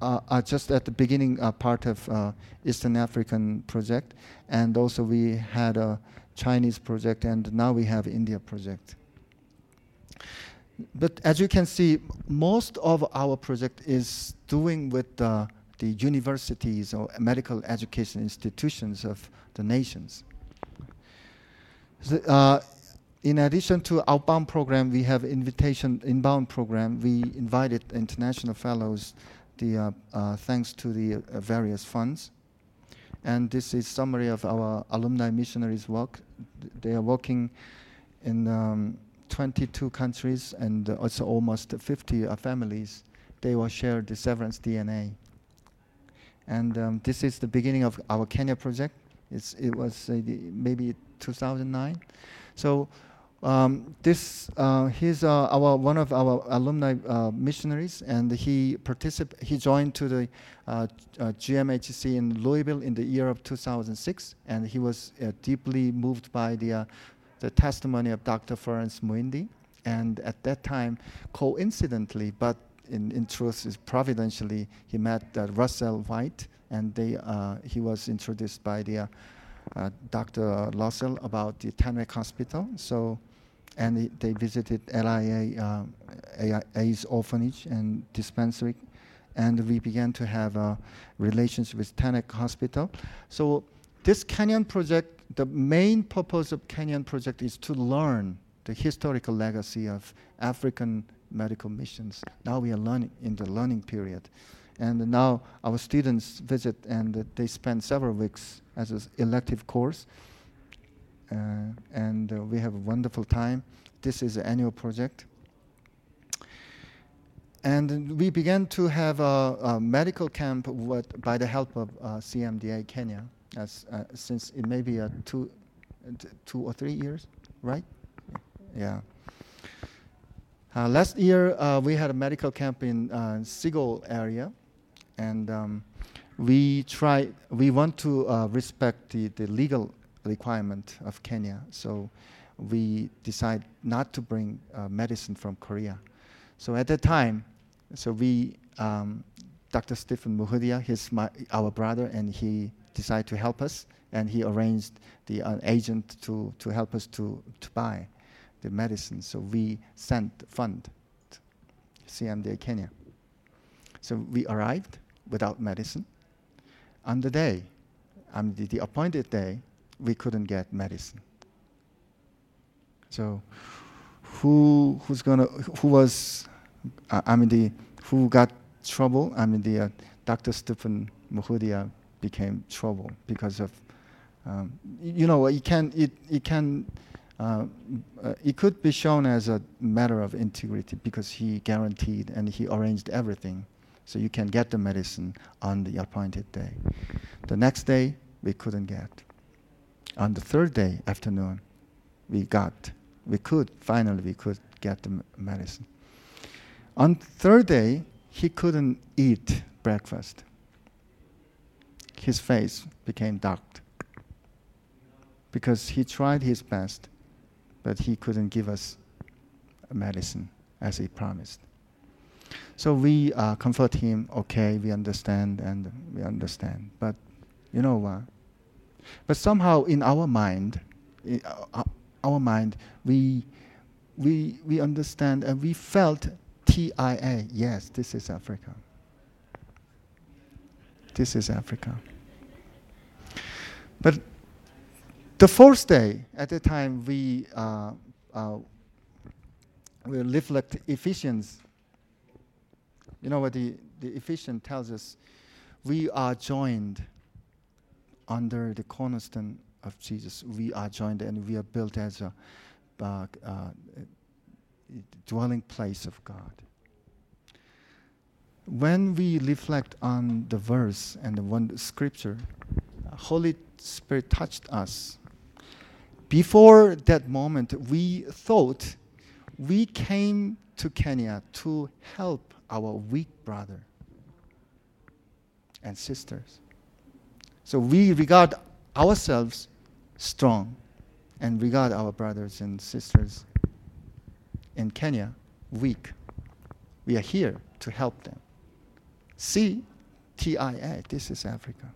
uh, 0.00 0.20
are 0.28 0.42
just 0.42 0.70
at 0.70 0.84
the 0.84 0.90
beginning 0.90 1.38
uh, 1.40 1.52
part 1.52 1.86
of 1.86 2.08
uh, 2.08 2.32
Eastern 2.64 2.96
African 2.96 3.62
project. 3.66 4.14
And 4.48 4.76
also 4.76 5.02
we 5.02 5.36
had 5.36 5.76
a 5.76 5.98
Chinese 6.34 6.78
project 6.78 7.24
and 7.24 7.52
now 7.52 7.72
we 7.72 7.84
have 7.84 8.06
India 8.06 8.38
project 8.38 8.96
but 10.94 11.20
as 11.24 11.38
you 11.38 11.48
can 11.48 11.66
see, 11.66 12.00
most 12.28 12.78
of 12.78 13.04
our 13.14 13.36
project 13.36 13.82
is 13.86 14.34
doing 14.48 14.90
with 14.90 15.20
uh, 15.20 15.46
the 15.78 15.86
universities 15.86 16.94
or 16.94 17.08
medical 17.18 17.62
education 17.64 18.20
institutions 18.22 19.04
of 19.04 19.30
the 19.54 19.62
nations. 19.62 20.24
Uh, 22.26 22.60
in 23.22 23.38
addition 23.38 23.80
to 23.80 24.02
outbound 24.10 24.48
program, 24.48 24.90
we 24.90 25.02
have 25.02 25.24
invitation 25.24 26.02
inbound 26.04 26.48
program. 26.48 27.00
We 27.00 27.22
invited 27.36 27.84
international 27.92 28.54
fellows, 28.54 29.14
the, 29.58 29.78
uh, 29.78 29.90
uh 30.12 30.36
thanks 30.36 30.72
to 30.74 30.92
the 30.92 31.14
uh, 31.14 31.40
various 31.40 31.84
funds. 31.84 32.30
And 33.24 33.50
this 33.50 33.72
is 33.72 33.88
summary 33.88 34.28
of 34.28 34.44
our 34.44 34.84
alumni 34.90 35.30
missionaries 35.30 35.88
work. 35.88 36.20
They 36.82 36.92
are 36.92 37.00
working 37.00 37.50
in 38.24 38.48
um, 38.48 38.98
22 39.28 39.90
countries 39.90 40.54
and 40.58 40.88
also 40.90 41.24
almost 41.24 41.74
50 41.76 42.26
uh, 42.26 42.36
families, 42.36 43.04
they 43.40 43.56
will 43.56 43.68
share 43.68 44.00
the 44.00 44.14
severance 44.14 44.58
DNA. 44.58 45.12
And 46.46 46.76
um, 46.78 47.00
this 47.02 47.24
is 47.24 47.38
the 47.38 47.46
beginning 47.46 47.82
of 47.82 48.00
our 48.10 48.26
Kenya 48.26 48.54
project. 48.54 48.94
It's, 49.30 49.54
it 49.54 49.74
was 49.74 50.08
uh, 50.10 50.20
maybe 50.24 50.94
2009. 51.20 52.00
So 52.54 52.88
um, 53.44 53.94
this 54.02 54.50
uh, 54.56 54.86
he's 54.86 55.22
uh, 55.22 55.46
our 55.48 55.76
one 55.76 55.98
of 55.98 56.12
our 56.12 56.42
alumni 56.48 56.94
uh, 57.06 57.30
missionaries, 57.30 58.02
and 58.02 58.32
he 58.32 58.76
particip- 58.84 59.40
He 59.42 59.58
joined 59.58 59.94
to 59.96 60.08
the 60.08 60.28
uh, 60.66 60.86
uh, 61.20 61.32
GMHC 61.38 62.16
in 62.16 62.42
Louisville 62.42 62.82
in 62.82 62.94
the 62.94 63.04
year 63.04 63.28
of 63.28 63.42
2006, 63.44 64.34
and 64.48 64.66
he 64.66 64.78
was 64.78 65.12
deeply 65.42 65.92
moved 65.92 66.32
by 66.32 66.56
the 66.56 66.86
the 67.40 67.50
testimony 67.50 68.10
of 68.10 68.24
Dr. 68.24 68.56
Florence 68.56 69.00
Muindi. 69.00 69.48
And 69.84 70.20
at 70.20 70.42
that 70.44 70.62
time, 70.62 70.96
coincidentally, 71.34 72.30
but 72.30 72.56
in, 72.90 73.12
in 73.12 73.26
truth, 73.26 73.66
is 73.66 73.76
providentially, 73.76 74.66
he 74.86 74.96
met 74.96 75.24
uh, 75.36 75.46
Russell 75.48 76.00
White, 76.06 76.48
and 76.70 76.94
they, 76.94 77.18
uh, 77.22 77.56
he 77.62 77.80
was 77.80 78.08
introduced 78.08 78.64
by 78.64 78.82
the, 78.82 79.08
uh, 79.76 79.90
Dr. 80.10 80.70
Lossell 80.72 81.22
about 81.22 81.58
the 81.58 81.70
Tenwek 81.72 82.10
Hospital. 82.12 82.66
So, 82.76 83.18
and 83.76 83.98
he, 83.98 84.10
they 84.20 84.32
visited 84.32 84.80
LIA 84.92 85.60
uh, 85.60 86.60
orphanage 87.08 87.66
and 87.66 88.10
dispensary, 88.12 88.74
and 89.36 89.66
we 89.68 89.78
began 89.78 90.12
to 90.12 90.26
have 90.26 90.56
a 90.56 90.78
relationship 91.18 91.78
with 91.78 91.94
Tenwek 91.96 92.30
Hospital. 92.30 92.90
So 93.28 93.64
this 94.04 94.24
Kenyan 94.24 94.66
project 94.68 95.14
the 95.36 95.46
main 95.46 96.02
purpose 96.02 96.52
of 96.52 96.66
Kenyan 96.68 97.04
project 97.04 97.42
is 97.42 97.56
to 97.58 97.74
learn 97.74 98.38
the 98.64 98.72
historical 98.72 99.34
legacy 99.34 99.88
of 99.88 100.14
African 100.40 101.04
medical 101.30 101.70
missions. 101.70 102.22
Now 102.44 102.60
we 102.60 102.72
are 102.72 102.76
learning 102.76 103.10
in 103.22 103.36
the 103.36 103.50
learning 103.50 103.82
period. 103.82 104.28
And 104.78 104.98
now 105.08 105.42
our 105.62 105.78
students 105.78 106.40
visit 106.40 106.76
and 106.88 107.26
they 107.36 107.46
spend 107.46 107.82
several 107.82 108.12
weeks 108.12 108.62
as 108.76 108.90
an 108.90 109.02
elective 109.18 109.66
course. 109.66 110.06
Uh, 111.34 111.72
and 111.92 112.32
uh, 112.32 112.36
we 112.36 112.58
have 112.58 112.74
a 112.74 112.78
wonderful 112.78 113.24
time. 113.24 113.62
This 114.02 114.22
is 114.22 114.36
an 114.36 114.46
annual 114.46 114.70
project. 114.70 115.24
And 117.64 118.18
we 118.18 118.30
began 118.30 118.66
to 118.66 118.86
have 118.86 119.20
a, 119.20 119.56
a 119.62 119.80
medical 119.80 120.28
camp 120.28 120.68
with, 120.68 121.20
by 121.22 121.38
the 121.38 121.46
help 121.46 121.74
of 121.76 121.90
uh, 122.00 122.06
CMDA 122.18 122.86
Kenya 122.86 123.24
as, 123.56 123.86
since 124.12 124.50
it 124.50 124.66
may 124.66 124.82
be 124.82 125.00
two, 125.24 125.50
two 126.44 126.60
or 126.60 126.72
three 126.72 126.92
years, 126.92 127.26
right? 127.62 127.84
Yeah. 128.76 129.00
Uh, 130.76 130.88
last 130.88 131.16
year, 131.16 131.58
uh, 131.58 131.80
we 131.80 131.94
had 131.94 132.10
a 132.10 132.14
medical 132.14 132.50
camp 132.50 132.82
in 132.82 133.10
uh, 133.10 133.38
Sigol 133.42 134.04
area, 134.08 134.52
and 135.18 135.48
um, 135.48 135.84
we 136.36 136.82
try. 136.82 137.28
We 137.50 137.70
want 137.70 137.96
to 137.98 138.26
respect 138.50 139.10
the, 139.10 139.28
the 139.28 139.46
legal 139.46 139.94
requirement 140.24 140.98
of 141.04 141.22
Kenya, 141.22 141.60
so 141.70 142.10
we 142.58 143.10
decide 143.22 143.64
not 143.82 144.12
to 144.12 144.20
bring 144.20 144.60
uh, 144.74 144.88
medicine 144.88 145.34
from 145.34 145.56
Korea. 145.56 145.98
So 146.58 146.76
at 146.76 146.86
that 146.86 147.02
time, 147.02 147.44
so 147.94 148.12
we, 148.12 148.56
um, 148.78 149.24
Dr. 149.72 149.94
Stephen 149.94 150.38
Muhudia, 150.38 150.80
he's 150.82 151.10
my, 151.10 151.28
our 151.52 151.70
brother, 151.70 152.06
and 152.06 152.32
he 152.32 152.70
decided 152.94 153.26
to 153.28 153.36
help 153.36 153.60
us, 153.60 153.86
and 154.12 154.28
he 154.30 154.44
arranged 154.44 155.00
the 155.26 155.42
uh, 155.42 155.58
agent 155.64 156.16
to, 156.22 156.54
to 156.58 156.70
help 156.70 156.94
us 156.94 157.06
to, 157.08 157.42
to 157.60 157.70
buy 157.70 158.06
the 158.62 158.70
medicine. 158.70 159.20
So 159.20 159.40
we 159.40 159.78
sent 159.94 160.32
fund 160.48 160.88
to 161.30 161.38
CMDA 162.08 162.60
Kenya. 162.60 162.90
So 164.00 164.16
we 164.16 164.46
arrived 164.46 164.98
without 165.30 165.60
medicine. 165.60 166.04
On 167.04 167.20
the 167.20 167.30
day, 167.30 167.62
on 168.32 168.54
the, 168.54 168.66
the 168.66 168.78
appointed 168.78 169.28
day, 169.30 169.60
we 170.00 170.14
couldn't 170.14 170.44
get 170.44 170.72
medicine. 170.72 171.20
So 173.10 173.42
who 174.22 175.00
who's 175.06 175.22
gonna 175.22 175.46
who 175.78 175.88
was 175.88 176.48
uh, 177.10 177.22
I 177.26 177.36
mean 177.36 177.48
the 177.48 177.70
who 178.04 178.28
got 178.28 178.50
trouble? 178.84 179.32
I 179.36 179.46
mean 179.46 179.62
the 179.62 179.84
uh, 179.84 179.88
Dr. 180.24 180.52
Stephen 180.52 181.10
Muhudia 181.32 181.90
became 182.20 182.64
trouble 182.70 183.10
because 183.26 183.60
of, 183.60 183.70
um, 184.46 184.72
you 185.02 185.26
know, 185.26 185.46
it 185.46 185.64
can, 185.64 185.92
it, 185.94 186.10
it 186.30 186.44
can, 186.44 186.86
uh, 187.38 187.66
uh, 188.22 188.34
it 188.42 188.56
could 188.56 188.80
be 188.82 188.90
shown 188.90 189.26
as 189.26 189.48
a 189.48 189.60
matter 189.80 190.22
of 190.22 190.34
integrity 190.34 190.96
because 191.02 191.30
he 191.30 191.58
guaranteed 191.60 192.30
and 192.30 192.48
he 192.48 192.66
arranged 192.68 193.10
everything 193.10 193.66
so 194.06 194.18
you 194.18 194.30
can 194.30 194.46
get 194.46 194.70
the 194.70 194.78
medicine 194.78 195.34
on 195.60 195.84
the 195.84 195.98
appointed 195.98 196.50
day. 196.52 196.70
The 197.48 197.56
next 197.56 197.82
day, 197.82 198.14
we 198.42 198.52
couldn't 198.52 198.86
get. 198.86 199.10
On 200.16 200.32
the 200.32 200.40
third 200.40 200.74
day 200.74 201.00
afternoon, 201.06 201.60
we 202.28 202.44
got, 202.44 202.90
we 203.26 203.38
could, 203.38 203.70
finally 203.80 204.22
we 204.22 204.34
could 204.34 204.58
get 204.80 205.02
the 205.02 205.22
medicine. 205.36 205.86
On 206.96 207.14
third 207.14 207.66
day, 207.66 208.02
he 208.30 208.48
couldn't 208.48 208.98
eat 209.16 209.62
breakfast. 209.82 210.44
His 212.20 212.38
face 212.38 212.86
became 213.04 213.38
dark 213.38 213.60
because 215.50 215.88
he 215.88 216.04
tried 216.04 216.42
his 216.42 216.62
best, 216.62 217.08
but 217.82 217.98
he 217.98 218.16
couldn't 218.16 218.48
give 218.48 218.68
us 218.68 218.96
medicine 219.92 220.48
as 220.80 220.96
he 220.96 221.08
promised. 221.08 221.60
So 222.76 222.94
we 222.94 223.32
uh, 223.34 223.54
comfort 223.56 223.94
him, 223.94 224.28
okay, 224.34 224.78
we 224.78 224.90
understand 224.90 225.60
and 225.60 225.90
we 226.14 226.22
understand. 226.22 226.90
But 226.98 227.14
you 227.72 227.82
know 227.82 227.96
what? 227.96 228.22
But 229.26 229.36
somehow 229.36 229.84
in 229.84 230.02
our 230.02 230.26
mind, 230.26 230.80
in 231.24 231.40
uh, 231.44 231.82
our 232.22 232.40
mind, 232.40 232.76
we, 233.04 233.44
we, 234.16 234.58
we 234.66 234.80
understand 234.80 235.44
and 235.44 235.60
we 235.60 235.72
felt 235.72 236.28
TIA. 236.66 237.46
Yes, 237.52 237.90
this 237.90 238.14
is 238.14 238.30
Africa. 238.30 238.74
This 241.14 241.36
is 241.36 241.50
Africa. 241.50 241.94
But 244.00 244.18
the 245.38 245.48
fourth 245.48 245.86
day, 245.86 246.24
at 246.36 246.48
the 246.48 246.60
time, 246.60 247.04
we, 247.04 247.46
uh, 247.54 247.92
uh, 248.34 248.58
we 250.06 250.18
reflect 250.18 250.76
Ephesians. 250.86 251.58
You 253.22 253.30
know 253.30 253.40
what 253.40 253.52
the, 253.52 253.74
the 254.00 254.08
Ephesians 254.08 254.62
tells 254.62 254.90
us? 254.90 255.16
We 255.84 256.10
are 256.10 256.34
joined 256.34 257.04
under 258.28 258.72
the 258.74 258.84
cornerstone 258.84 259.58
of 259.82 259.98
Jesus. 259.98 260.42
We 260.42 260.72
are 260.72 260.88
joined 260.88 261.22
and 261.22 261.46
we 261.46 261.56
are 261.56 261.62
built 261.62 261.98
as 261.98 262.20
a 262.20 262.32
uh, 263.00 263.26
uh, 263.44 263.70
dwelling 265.26 265.62
place 265.62 266.06
of 266.06 266.22
God. 266.24 266.52
When 268.66 269.14
we 269.14 269.38
reflect 269.40 269.94
on 270.00 270.46
the 270.48 270.56
verse 270.56 271.18
and 271.22 271.36
the 271.36 271.42
one 271.42 271.76
scripture, 271.76 272.38
Holy 273.14 273.56
Spirit 273.76 274.30
touched 274.30 274.72
us. 274.72 275.18
Before 276.28 276.94
that 276.94 277.28
moment, 277.28 277.74
we 277.90 278.22
thought 278.30 278.96
we 279.58 279.86
came 279.86 280.56
to 280.76 280.90
Kenya 280.90 281.42
to 281.52 281.88
help 282.16 282.54
our 282.70 282.92
weak 282.92 283.28
brother 283.44 283.84
and 285.82 285.96
sisters. 285.96 286.60
So 287.64 287.78
we 287.78 288.12
regard 288.12 288.54
ourselves 288.94 289.68
strong 290.18 290.76
and 291.40 291.60
regard 291.60 291.92
our 291.92 292.12
brothers 292.12 292.60
and 292.60 292.80
sisters 292.80 293.46
in 294.76 294.90
Kenya 294.90 295.32
weak. 295.72 296.12
We 297.06 297.16
are 297.16 297.20
here 297.20 297.56
to 297.80 297.90
help 297.90 298.22
them. 298.22 298.38
See, 299.36 299.82
TIA, 300.36 301.02
this 301.08 301.30
is 301.30 301.44
Africa. 301.44 301.92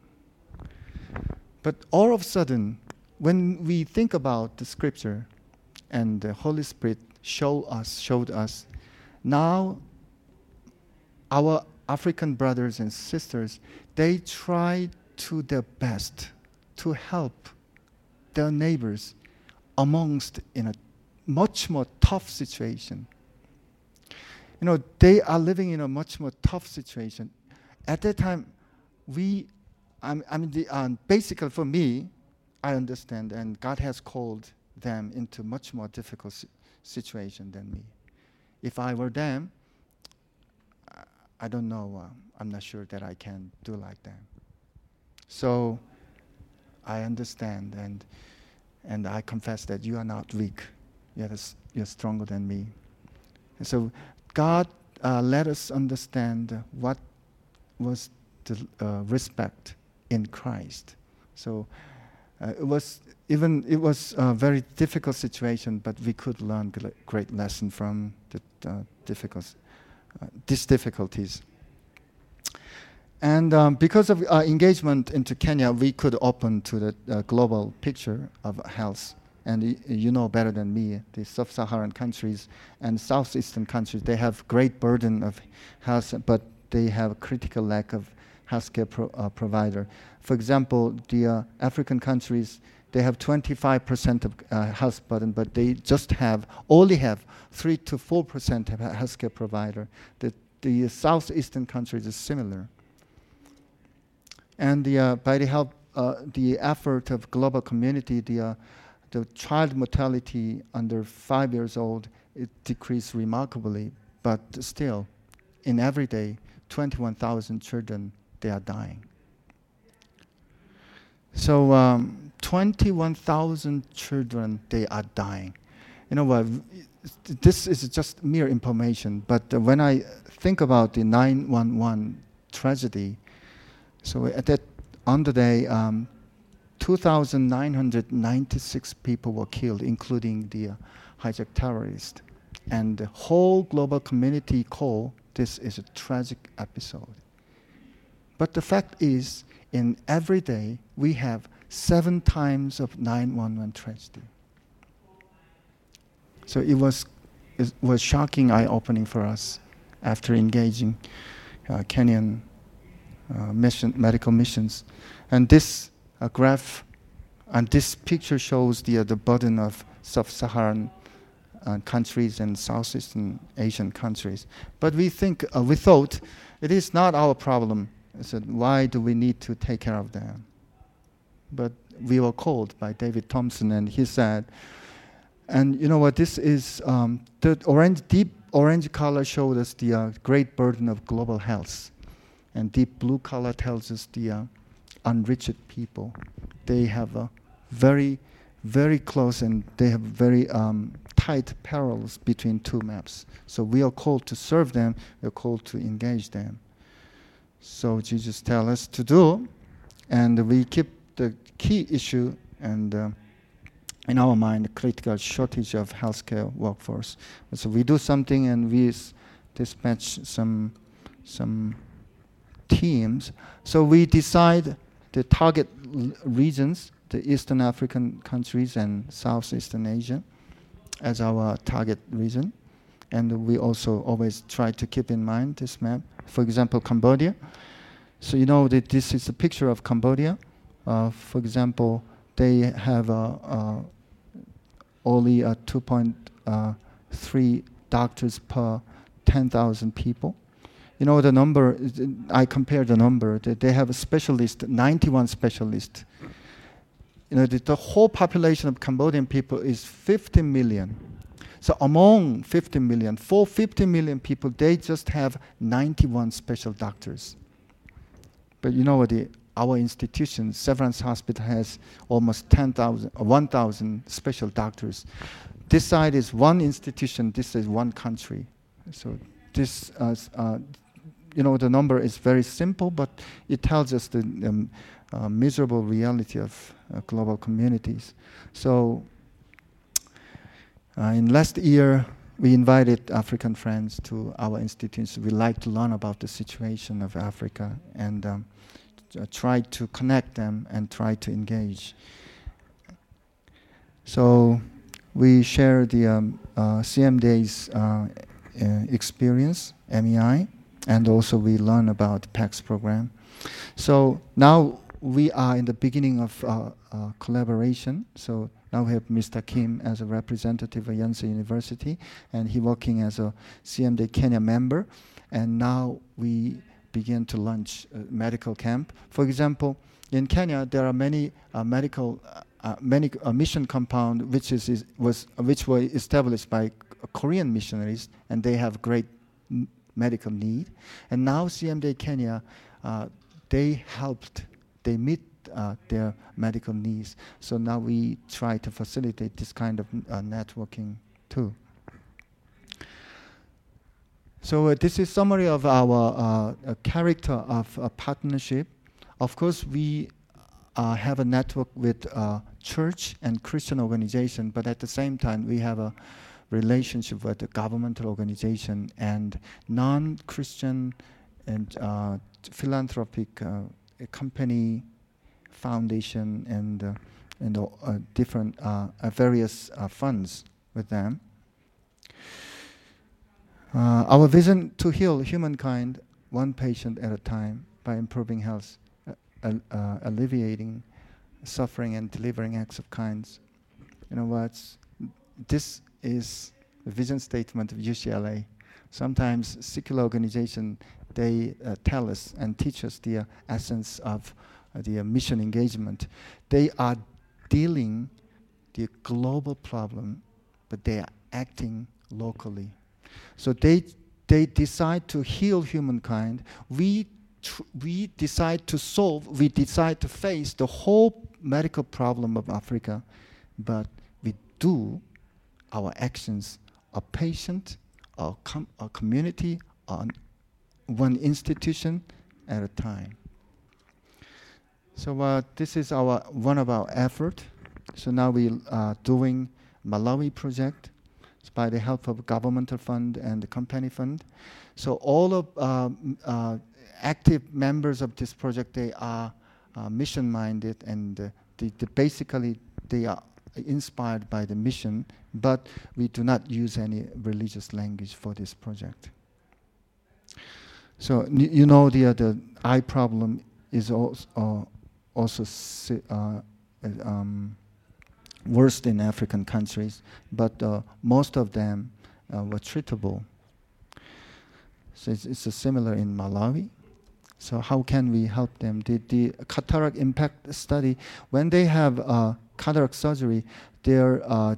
But 1.62 1.76
all 1.90 2.14
of 2.14 2.22
a 2.22 2.24
sudden, 2.24 2.78
when 3.18 3.62
we 3.64 3.84
think 3.84 4.14
about 4.14 4.56
the 4.56 4.64
scripture 4.64 5.26
and 5.90 6.20
the 6.20 6.32
Holy 6.32 6.62
Spirit 6.62 6.98
show 7.22 7.62
us, 7.64 7.98
showed 7.98 8.30
us, 8.30 8.66
now 9.22 9.78
our 11.30 11.64
African 11.88 12.34
brothers 12.34 12.80
and 12.80 12.92
sisters, 12.92 13.60
they 13.96 14.18
try 14.18 14.88
to 15.18 15.42
their 15.42 15.62
best 15.62 16.30
to 16.76 16.92
help 16.92 17.48
their 18.34 18.50
neighbors 18.50 19.14
amongst 19.76 20.40
in 20.54 20.68
a 20.68 20.72
much 21.26 21.68
more 21.68 21.86
tough 22.00 22.28
situation. 22.28 23.06
You 24.60 24.64
know, 24.64 24.82
they 24.98 25.20
are 25.20 25.38
living 25.38 25.70
in 25.70 25.80
a 25.80 25.88
much 25.88 26.18
more 26.18 26.32
tough 26.42 26.66
situation. 26.66 27.30
At 27.86 28.00
that 28.02 28.16
time, 28.16 28.46
we, 29.06 29.46
I 30.02 30.14
mean, 30.14 30.50
the, 30.50 30.68
um, 30.68 30.98
basically 31.06 31.50
for 31.50 31.64
me, 31.64 32.08
I 32.62 32.74
understand, 32.74 33.32
and 33.32 33.58
God 33.60 33.78
has 33.78 34.00
called 34.00 34.50
them 34.76 35.12
into 35.14 35.42
much 35.42 35.72
more 35.74 35.88
difficult 35.88 36.32
si- 36.32 36.48
situation 36.82 37.50
than 37.52 37.70
me. 37.70 37.80
If 38.62 38.78
I 38.78 38.94
were 38.94 39.10
them, 39.10 39.52
I 41.40 41.48
don't 41.48 41.68
know. 41.68 42.02
Uh, 42.04 42.08
I'm 42.40 42.48
not 42.48 42.62
sure 42.62 42.84
that 42.86 43.02
I 43.02 43.14
can 43.14 43.50
do 43.62 43.76
like 43.76 44.02
that. 44.02 44.18
So 45.28 45.78
I 46.86 47.02
understand, 47.02 47.74
and 47.74 48.04
and 48.84 49.06
I 49.06 49.20
confess 49.20 49.64
that 49.66 49.84
you 49.84 49.96
are 49.98 50.04
not 50.04 50.32
weak. 50.34 50.62
You're, 51.14 51.30
you're 51.74 51.86
stronger 51.86 52.24
than 52.24 52.48
me. 52.48 52.66
And 53.58 53.66
so 53.66 53.90
God 54.34 54.66
uh, 55.04 55.20
let 55.20 55.46
us 55.46 55.70
understand 55.70 56.62
what 56.72 56.96
was 57.78 58.10
the 58.44 58.66
uh, 58.80 59.02
respect 59.04 59.74
in 60.10 60.26
Christ. 60.26 60.96
So 61.34 61.66
uh, 62.40 62.52
it 62.58 62.66
was 62.66 63.00
even 63.28 63.64
it 63.68 63.76
was 63.76 64.14
a 64.16 64.32
very 64.32 64.62
difficult 64.76 65.16
situation, 65.16 65.78
but 65.78 66.00
we 66.00 66.12
could 66.12 66.40
learn 66.40 66.72
great 67.06 67.30
lesson 67.32 67.70
from 67.70 68.14
the 68.30 68.40
uh, 68.68 68.78
difficult, 69.04 69.54
uh, 70.22 70.26
these 70.46 70.66
difficulties. 70.66 71.42
And 73.20 73.52
um, 73.52 73.74
because 73.74 74.10
of 74.10 74.24
our 74.30 74.44
engagement 74.44 75.10
into 75.10 75.34
Kenya, 75.34 75.72
we 75.72 75.92
could 75.92 76.16
open 76.22 76.60
to 76.62 76.78
the 76.78 76.94
uh, 77.10 77.22
global 77.22 77.74
picture 77.80 78.28
of 78.44 78.64
health. 78.66 79.14
And 79.44 79.62
y- 79.62 79.76
you 79.88 80.12
know 80.12 80.28
better 80.28 80.52
than 80.52 80.72
me, 80.72 81.00
the 81.12 81.24
sub-Saharan 81.24 81.92
countries 81.92 82.48
and 82.80 83.00
southeastern 83.00 83.66
countries, 83.66 84.02
they 84.04 84.14
have 84.16 84.46
great 84.46 84.78
burden 84.78 85.22
of 85.24 85.40
health, 85.80 86.14
but 86.26 86.42
they 86.70 86.88
have 86.90 87.18
critical 87.18 87.64
lack 87.64 87.92
of 87.92 88.08
healthcare 88.48 88.88
pro- 88.88 89.10
uh, 89.14 89.28
provider. 89.30 89.88
For 90.20 90.34
example, 90.34 90.94
the 91.08 91.26
uh, 91.26 91.42
African 91.60 91.98
countries, 91.98 92.60
they 92.92 93.02
have 93.02 93.18
25% 93.18 94.26
of 94.26 94.34
uh, 94.50 94.66
health 94.70 95.06
burden, 95.08 95.32
but 95.32 95.54
they 95.54 95.74
just 95.74 96.12
have, 96.12 96.46
only 96.68 96.96
have 96.96 97.26
3 97.50 97.76
to 97.78 97.96
4% 97.96 98.72
of 98.72 98.78
healthcare 98.78 99.34
provider. 99.34 99.88
The, 100.20 100.32
the 100.60 100.86
southeastern 100.88 101.66
countries 101.66 102.06
is 102.06 102.14
similar. 102.14 102.68
And 104.58 104.84
the, 104.84 104.98
uh, 104.98 105.16
by 105.16 105.38
the 105.38 105.46
help, 105.46 105.72
uh, 105.94 106.14
the 106.34 106.58
effort 106.58 107.10
of 107.10 107.30
global 107.30 107.60
community, 107.60 108.20
the, 108.20 108.40
uh, 108.40 108.54
the 109.10 109.24
child 109.34 109.76
mortality 109.76 110.62
under 110.74 111.04
five 111.04 111.54
years 111.54 111.76
old, 111.76 112.08
it 112.34 112.50
decreased 112.64 113.14
remarkably, 113.14 113.92
but 114.22 114.40
still, 114.60 115.06
in 115.64 115.80
every 115.80 116.06
day, 116.06 116.36
21,000 116.68 117.60
children, 117.60 118.12
they 118.40 118.50
are 118.50 118.60
dying. 118.60 119.04
So 121.34 121.72
um, 121.72 122.32
21,000 122.42 123.90
children, 123.92 124.60
they 124.68 124.86
are 124.88 125.04
dying. 125.14 125.54
You 126.10 126.16
know 126.16 126.24
what? 126.24 126.46
This 127.40 127.66
is 127.66 127.88
just 127.88 128.24
mere 128.24 128.48
information, 128.48 129.22
but 129.26 129.42
uh, 129.52 129.60
when 129.60 129.80
I 129.80 130.00
think 130.40 130.60
about 130.60 130.94
the 130.94 131.04
911 131.04 132.22
tragedy, 132.50 133.16
so 134.08 134.24
at 134.24 134.46
that 134.46 134.62
on 135.06 135.22
the 135.22 135.34
day, 135.34 135.66
um, 135.66 136.08
2,996 136.78 138.94
people 138.94 139.34
were 139.34 139.44
killed, 139.46 139.82
including 139.82 140.48
the 140.48 140.68
uh, 140.68 140.74
hijack 141.20 141.48
terrorist. 141.54 142.22
And 142.70 142.96
the 142.96 143.06
whole 143.06 143.64
global 143.64 144.00
community 144.00 144.64
call 144.64 145.12
this 145.34 145.58
is 145.58 145.76
a 145.76 145.82
tragic 145.94 146.48
episode. 146.56 147.14
But 148.38 148.54
the 148.54 148.62
fact 148.62 149.02
is, 149.02 149.44
in 149.72 149.98
every 150.08 150.40
day, 150.40 150.78
we 150.96 151.12
have 151.12 151.46
seven 151.68 152.22
times 152.22 152.80
of 152.80 152.98
911 152.98 153.72
tragedy. 153.72 154.22
So 156.46 156.60
it 156.60 156.74
was, 156.74 157.04
it 157.58 157.74
was 157.82 158.00
shocking, 158.00 158.50
eye-opening 158.50 159.04
for 159.04 159.20
us 159.20 159.60
after 160.02 160.34
engaging 160.34 160.96
uh, 161.68 161.82
Kenyan 161.88 162.40
mission, 163.52 163.92
medical 163.96 164.32
missions. 164.32 164.84
And 165.30 165.48
this 165.48 165.90
uh, 166.20 166.28
graph 166.28 166.84
and 167.52 167.68
this 167.68 167.94
picture 167.94 168.38
shows 168.38 168.82
the, 168.82 168.98
uh, 168.98 169.04
the 169.04 169.16
burden 169.16 169.58
of 169.58 169.84
sub-Saharan 170.02 170.90
uh, 171.66 171.78
countries 171.84 172.40
and 172.40 172.58
Southeastern 172.58 173.38
Asian 173.56 173.90
countries. 173.92 174.46
But 174.80 174.94
we 174.94 175.08
think, 175.08 175.44
uh, 175.54 175.62
we 175.62 175.76
thought, 175.76 176.20
it 176.60 176.70
is 176.70 176.94
not 176.94 177.14
our 177.14 177.34
problem. 177.34 177.88
Said, 178.20 178.50
why 178.50 178.86
do 178.86 179.00
we 179.00 179.14
need 179.14 179.40
to 179.42 179.54
take 179.54 179.80
care 179.80 179.94
of 179.94 180.10
them? 180.12 180.44
But 181.52 181.72
we 182.02 182.20
were 182.20 182.32
called 182.32 182.76
by 182.78 182.92
David 182.92 183.28
Thompson, 183.28 183.72
and 183.72 183.88
he 183.88 184.04
said, 184.04 184.44
and 185.48 185.80
you 185.80 185.88
know 185.88 185.98
what? 185.98 186.16
This 186.16 186.36
is 186.36 186.82
um, 186.84 187.24
the 187.40 187.58
orange, 187.64 188.02
deep 188.08 188.34
orange 188.52 188.90
color 188.92 189.24
showed 189.24 189.56
us 189.56 189.72
the 189.74 189.94
uh, 189.94 190.10
great 190.22 190.56
burden 190.56 190.88
of 190.88 191.04
global 191.06 191.38
health 191.38 191.90
and 192.58 192.72
deep 192.72 192.98
blue 192.98 193.18
color 193.20 193.52
tells 193.52 193.92
us 193.92 194.08
the 194.12 194.30
uh, 194.32 194.42
unreached 195.04 195.54
people. 195.68 196.12
They 196.66 196.86
have 196.86 197.14
a 197.14 197.30
very, 197.70 198.18
very 198.64 198.98
close 198.98 199.42
and 199.42 199.62
they 199.76 199.88
have 199.90 200.00
very 200.00 200.50
um, 200.50 200.92
tight 201.14 201.54
parallels 201.62 202.18
between 202.18 202.58
two 202.60 202.80
maps. 202.80 203.26
So 203.46 203.62
we 203.62 203.82
are 203.84 203.92
called 203.92 204.26
to 204.26 204.34
serve 204.34 204.72
them, 204.72 204.96
we 205.22 205.28
are 205.28 205.30
called 205.30 205.64
to 205.66 205.76
engage 205.76 206.30
them. 206.30 206.58
So 207.60 208.00
Jesus 208.00 208.42
tells 208.42 208.68
us 208.68 208.86
to 208.88 209.04
do, 209.04 209.46
and 210.10 210.38
we 210.48 210.64
keep 210.64 210.88
the 211.14 211.34
key 211.58 211.86
issue 211.90 212.34
and 212.60 212.92
uh, 212.92 213.10
in 214.08 214.18
our 214.18 214.34
mind, 214.34 214.64
the 214.64 214.70
critical 214.70 215.16
shortage 215.16 215.74
of 215.74 215.92
healthcare 215.92 216.52
workforce. 216.56 217.18
So 217.54 217.68
we 217.68 217.84
do 217.84 217.98
something 217.98 218.48
and 218.48 218.72
we 218.72 218.92
dispatch 219.54 220.24
some 220.24 220.72
some 221.24 221.74
teams. 222.68 223.32
So 223.64 223.82
we 223.82 224.06
decide 224.06 224.76
the 225.12 225.24
target 225.24 225.68
regions, 226.24 226.92
the 227.08 227.20
Eastern 227.30 227.60
African 227.60 228.20
countries 228.22 228.76
and 228.76 229.10
Southeastern 229.12 229.86
Asia, 229.86 230.22
as 231.00 231.20
our 231.20 231.56
target 231.58 231.98
region. 232.10 232.52
And 233.10 233.46
we 233.46 233.56
also 233.56 234.02
always 234.02 234.42
try 234.48 234.70
to 234.72 234.86
keep 234.86 235.10
in 235.10 235.24
mind 235.24 235.56
this 235.56 235.80
map. 235.80 236.02
For 236.26 236.42
example, 236.42 236.80
Cambodia. 236.80 237.34
So 238.20 238.36
you 238.36 238.44
know 238.44 238.68
that 238.68 238.88
this 238.88 239.14
is 239.14 239.28
a 239.28 239.32
picture 239.32 239.70
of 239.70 239.82
Cambodia. 239.82 240.36
Uh, 240.86 241.10
for 241.10 241.38
example, 241.38 242.02
they 242.36 242.72
have 242.76 243.08
a 243.08 243.84
only 245.08 245.42
uh, 245.42 245.54
2.3 245.66 247.62
doctors 247.90 248.38
per 248.40 248.80
10,000 249.24 249.94
people. 249.94 250.34
You 250.98 251.06
know 251.06 251.20
the 251.20 251.32
number. 251.32 251.78
I 252.30 252.44
compare 252.44 252.84
the 252.84 252.96
number. 252.96 253.38
They 253.38 253.72
have 253.72 253.88
a 253.88 253.92
specialist, 253.92 254.66
91 254.66 255.28
specialists. 255.28 256.04
You 257.30 257.36
know 257.36 257.46
the, 257.46 257.76
whole 257.76 258.08
population 258.08 258.68
of 258.68 258.80
Cambodian 258.80 259.26
people 259.26 259.58
is 259.58 259.84
50 259.84 260.42
million. 260.42 260.96
So 261.60 261.76
among 261.80 262.42
50 262.44 262.78
million, 262.78 263.16
for 263.16 263.46
50 263.46 263.84
million 263.86 264.20
people, 264.20 264.50
they 264.56 264.76
just 264.76 265.08
have 265.10 265.40
91 265.60 266.30
special 266.30 266.72
doctors. 266.72 267.36
But 268.60 268.72
you 268.72 268.84
know 268.84 268.96
what? 268.96 269.10
The, 269.10 269.28
our 269.56 269.76
institution, 269.76 270.52
Severance 270.52 271.00
Hospital, 271.00 271.44
has 271.44 271.78
almost 272.08 272.48
10,000, 272.50 273.10
1,000 273.16 274.02
special 274.06 274.48
doctors. 274.48 275.04
This 275.68 275.84
side 275.84 276.14
is 276.14 276.32
one 276.32 276.60
institution, 276.60 277.32
this 277.32 277.54
is 277.54 277.68
one 277.68 277.92
country. 277.92 278.46
So 278.92 279.18
this, 279.52 279.90
uh, 279.98 280.14
uh, 280.36 280.58
you 281.38 281.44
know, 281.44 281.56
the 281.56 281.70
number 281.70 282.00
is 282.00 282.18
very 282.18 282.42
simple, 282.42 282.90
but 282.90 283.08
it 283.48 283.62
tells 283.62 283.94
us 283.94 284.08
the 284.08 284.18
um, 284.18 284.68
uh, 285.12 285.28
miserable 285.28 285.84
reality 285.84 286.40
of 286.40 286.74
uh, 286.92 287.00
global 287.06 287.36
communities. 287.36 288.12
So 288.52 289.04
uh, 290.96 291.14
in 291.14 291.28
last 291.32 291.56
year, 291.56 292.04
we 292.40 292.54
invited 292.54 293.12
African 293.12 293.54
friends 293.54 294.00
to 294.02 294.34
our 294.40 294.58
institutions. 294.58 295.16
We 295.16 295.30
like 295.30 295.60
to 295.60 295.70
learn 295.70 295.92
about 295.92 296.18
the 296.18 296.26
situation 296.26 297.02
of 297.02 297.14
Africa 297.14 297.70
and 297.94 298.26
um, 298.26 298.44
uh, 299.16 299.24
try 299.30 299.60
to 299.60 299.86
connect 299.88 300.34
them 300.34 300.66
and 300.72 300.90
try 300.90 301.14
to 301.14 301.30
engage. 301.30 301.94
So 304.04 304.60
we 305.14 305.44
share 305.44 305.86
the 305.86 306.08
um, 306.08 306.40
uh, 306.56 306.82
uh, 306.82 307.80
uh, 307.80 308.08
experience, 308.90 309.72
MEI, 309.88 310.48
and 310.88 311.06
also 311.06 311.36
we 311.36 311.58
learn 311.58 311.90
about 311.90 312.26
PAACS 312.32 312.64
program. 312.64 313.10
So 313.76 314.20
now 314.34 314.80
we 315.00 315.30
are 315.32 315.56
in 315.56 315.66
the 315.66 315.74
beginning 315.74 316.18
of 316.20 316.42
uh, 316.42 316.70
uh, 316.90 317.12
collaboration. 317.20 318.06
So 318.16 318.50
now 318.72 318.82
we 318.82 318.92
have 318.94 319.04
Mr. 319.04 319.44
Kim 319.44 319.80
as 319.84 320.00
a 320.00 320.06
representative 320.06 320.88
of 320.88 320.96
Yonsei 320.96 321.24
University, 321.24 321.98
and 322.32 322.48
he 322.48 322.58
working 322.58 323.02
as 323.02 323.18
a 323.18 323.32
CMD 323.64 324.10
Kenya 324.12 324.40
member. 324.40 324.86
And 325.30 325.58
now 325.58 326.00
we 326.16 326.56
begin 326.92 327.26
to 327.26 327.36
launch 327.36 327.86
medical 328.10 328.54
camp. 328.54 328.92
For 329.10 329.24
example, 329.24 329.76
in 330.10 330.26
Kenya, 330.26 330.64
there 330.64 330.86
are 330.86 330.92
many 330.94 331.32
uh, 331.52 331.62
medical, 331.62 332.18
uh, 332.24 332.42
uh 332.64 332.76
many 332.80 333.10
mission 333.34 333.66
compound 333.66 334.22
which 334.32 334.52
is, 334.52 334.70
is, 334.70 334.84
was 334.96 335.26
which 335.36 335.68
were 335.68 335.80
established 335.80 336.48
by 336.48 336.72
Korean 337.12 337.52
missionaries, 337.52 338.08
and 338.30 338.42
they 338.42 338.56
have 338.56 338.80
great 338.80 339.04
medical 339.98 340.30
need. 340.30 340.70
And 341.10 341.24
now 341.24 341.46
CMD 341.46 341.98
Kenya, 341.98 342.42
uh, 342.84 343.08
they 343.48 343.84
helped, 343.96 344.46
they 344.84 344.96
meet 344.96 345.20
uh, 345.54 345.74
their 345.88 346.14
medical 346.36 346.72
needs. 346.72 347.16
So 347.40 347.58
now 347.58 347.78
we 347.78 348.18
try 348.30 348.58
to 348.58 348.70
facilitate 348.70 349.36
this 349.36 349.52
kind 349.52 349.80
of 349.80 349.86
uh, 350.10 350.20
networking 350.20 350.96
too. 351.28 351.54
So 354.40 354.68
uh, 354.68 354.76
this 354.78 354.98
is 354.98 355.10
summary 355.10 355.48
of 355.48 355.66
our 355.66 356.54
uh, 356.66 356.74
character 356.82 357.32
of 357.32 357.78
partnership. 357.96 358.68
Of 359.20 359.34
course, 359.34 359.64
we 359.64 360.08
uh, 360.76 360.94
have 360.94 361.18
a 361.18 361.24
network 361.24 361.68
with 361.74 362.06
church 362.62 363.16
and 363.22 363.42
Christian 363.42 363.80
organization, 363.80 364.50
but 364.50 364.66
at 364.66 364.78
the 364.78 364.86
same 364.86 365.18
time, 365.18 365.46
we 365.46 365.58
have 365.58 365.78
a 365.78 365.92
relationship 366.50 367.24
with 367.24 367.38
the 367.38 367.46
governmental 367.48 368.06
organization 368.06 368.90
and 368.98 369.38
non-Christian 369.68 370.94
and 371.46 371.76
uh, 371.80 372.18
philanthropic 372.50 373.42
uh, 373.42 373.62
company, 374.12 374.82
foundation, 375.50 376.46
and 376.48 376.96
and 377.40 378.14
different 378.14 378.58
various 379.12 379.70
funds 379.88 380.44
with 380.74 380.88
them. 380.88 381.20
Uh, 383.74 384.04
our 384.08 384.26
vision 384.26 384.72
to 384.78 384.88
heal 384.88 385.20
humankind 385.20 386.00
one 386.30 386.54
patient 386.54 386.98
at 387.00 387.12
a 387.12 387.18
time 387.18 387.66
by 387.84 387.96
improving 387.96 388.40
health, 388.40 388.78
uh, 389.06 389.52
uh, 389.70 389.98
alleviating 390.02 390.82
suffering 391.44 391.96
and 391.96 392.10
delivering 392.10 392.56
acts 392.56 392.78
of 392.78 392.88
kindness. 392.90 393.40
You 394.10 394.16
know 394.16 394.24
what? 394.24 394.58
This 395.48 395.82
is 396.02 396.52
the 396.84 396.90
vision 396.90 397.18
statement 397.18 397.72
of 397.72 397.78
UCLA. 397.78 398.44
Sometimes 398.90 399.64
secular 399.64 400.02
organization 400.02 400.78
they 401.14 401.54
uh, 401.64 401.74
tell 401.84 402.10
us 402.10 402.34
and 402.38 402.56
teach 402.58 402.84
us 402.84 402.98
the 402.98 403.18
uh, 403.18 403.24
essence 403.48 403.98
of 404.00 404.34
uh, 404.74 404.82
the 404.82 405.02
mission 405.02 405.40
engagement. 405.40 406.06
They 406.48 406.70
are 406.78 406.96
dealing 407.48 408.08
the 408.74 408.88
global 409.02 409.54
problem, 409.54 410.22
but 410.68 410.84
they 410.84 411.00
are 411.00 411.08
acting 411.32 411.86
locally. 412.10 412.70
So 413.36 413.52
they, 413.52 413.84
they 414.26 414.46
decide 414.46 415.08
to 415.08 415.22
heal 415.22 415.62
humankind. 415.62 416.44
We, 416.68 417.06
we 417.82 418.08
decide 418.16 418.66
to 418.68 418.78
solve, 418.78 419.40
we 419.40 419.48
decide 419.48 420.00
to 420.02 420.08
face 420.08 420.54
the 420.54 420.66
whole 420.66 421.28
medical 421.40 421.82
problem 421.82 422.36
of 422.36 422.48
Africa, 422.50 423.02
but 423.58 423.86
we 424.22 424.34
do 424.58 425.00
our 425.72 425.92
actions 425.96 426.58
a 426.94 427.00
patient, 427.00 427.76
a, 428.16 428.32
com- 428.44 428.66
a 428.80 428.88
community, 428.90 429.60
on 429.86 430.10
one 430.86 431.16
institution 431.16 432.02
at 432.48 432.62
a 432.62 432.68
time. 432.68 433.16
So 434.96 435.20
uh, 435.20 435.42
this 435.56 435.76
is 435.76 435.92
our 435.92 436.20
one 436.30 436.58
of 436.58 436.68
our 436.70 436.86
effort. 436.92 437.42
So 437.94 438.10
now 438.10 438.30
we 438.30 438.50
are 438.70 438.96
doing 439.04 439.48
Malawi 439.86 440.34
project 440.34 440.90
it's 441.48 441.54
by 441.54 441.70
the 441.70 441.78
help 441.78 442.08
of 442.08 442.26
governmental 442.26 442.76
fund 442.76 443.16
and 443.16 443.42
the 443.42 443.46
company 443.46 443.88
fund. 443.88 444.22
So 444.76 444.94
all 444.96 445.32
of 445.32 445.46
uh, 445.56 445.88
uh, 446.26 446.58
active 447.00 447.54
members 447.54 448.02
of 448.02 448.14
this 448.16 448.34
project, 448.34 448.74
they 448.74 448.92
are 448.98 449.32
uh, 449.74 449.88
mission-minded 449.88 450.84
and 450.86 451.18
uh, 451.18 451.28
they, 451.56 451.72
they 451.78 451.86
basically 451.94 452.58
they 452.90 453.06
are 453.06 453.22
inspired 453.56 454.28
by 454.30 454.44
the 454.44 454.54
mission, 454.54 455.04
but 455.34 455.66
we 455.96 456.08
do 456.08 456.24
not 456.24 456.50
use 456.50 456.78
any 456.78 457.04
religious 457.22 457.72
language 457.72 458.14
for 458.14 458.34
this 458.34 458.54
project. 458.54 459.10
So 460.98 461.26
you 461.30 461.66
know 461.66 461.90
the 461.90 462.12
the 462.14 462.38
eye 462.64 462.80
problem 462.80 463.44
is 463.72 463.90
also 463.90 464.26
uh, 464.36 464.64
also 465.14 465.44
uh, 466.10 466.40
um, 467.04 467.56
worst 468.46 468.86
in 468.86 469.00
African 469.00 469.44
countries, 469.44 470.02
but 470.32 470.62
uh, 470.62 470.80
most 471.02 471.36
of 471.36 471.52
them 471.52 471.90
uh, 472.34 472.42
were 472.44 472.58
treatable. 472.58 473.22
So 474.94 475.12
it's, 475.12 475.26
it's 475.26 475.54
similar 475.54 475.94
in 475.94 476.16
Malawi. 476.16 476.68
So 477.38 477.60
how 477.60 477.82
can 477.82 478.10
we 478.10 478.26
help 478.26 478.58
them? 478.58 478.80
The, 478.80 479.00
the 479.08 479.32
cataract 479.46 479.96
impact 479.96 480.52
study, 480.52 480.96
when 481.30 481.50
they 481.50 481.66
have 481.66 482.00
uh, 482.00 482.34
cataract 482.58 482.94
surgery, 482.94 483.44
their 483.82 484.22
uh, 484.30 484.56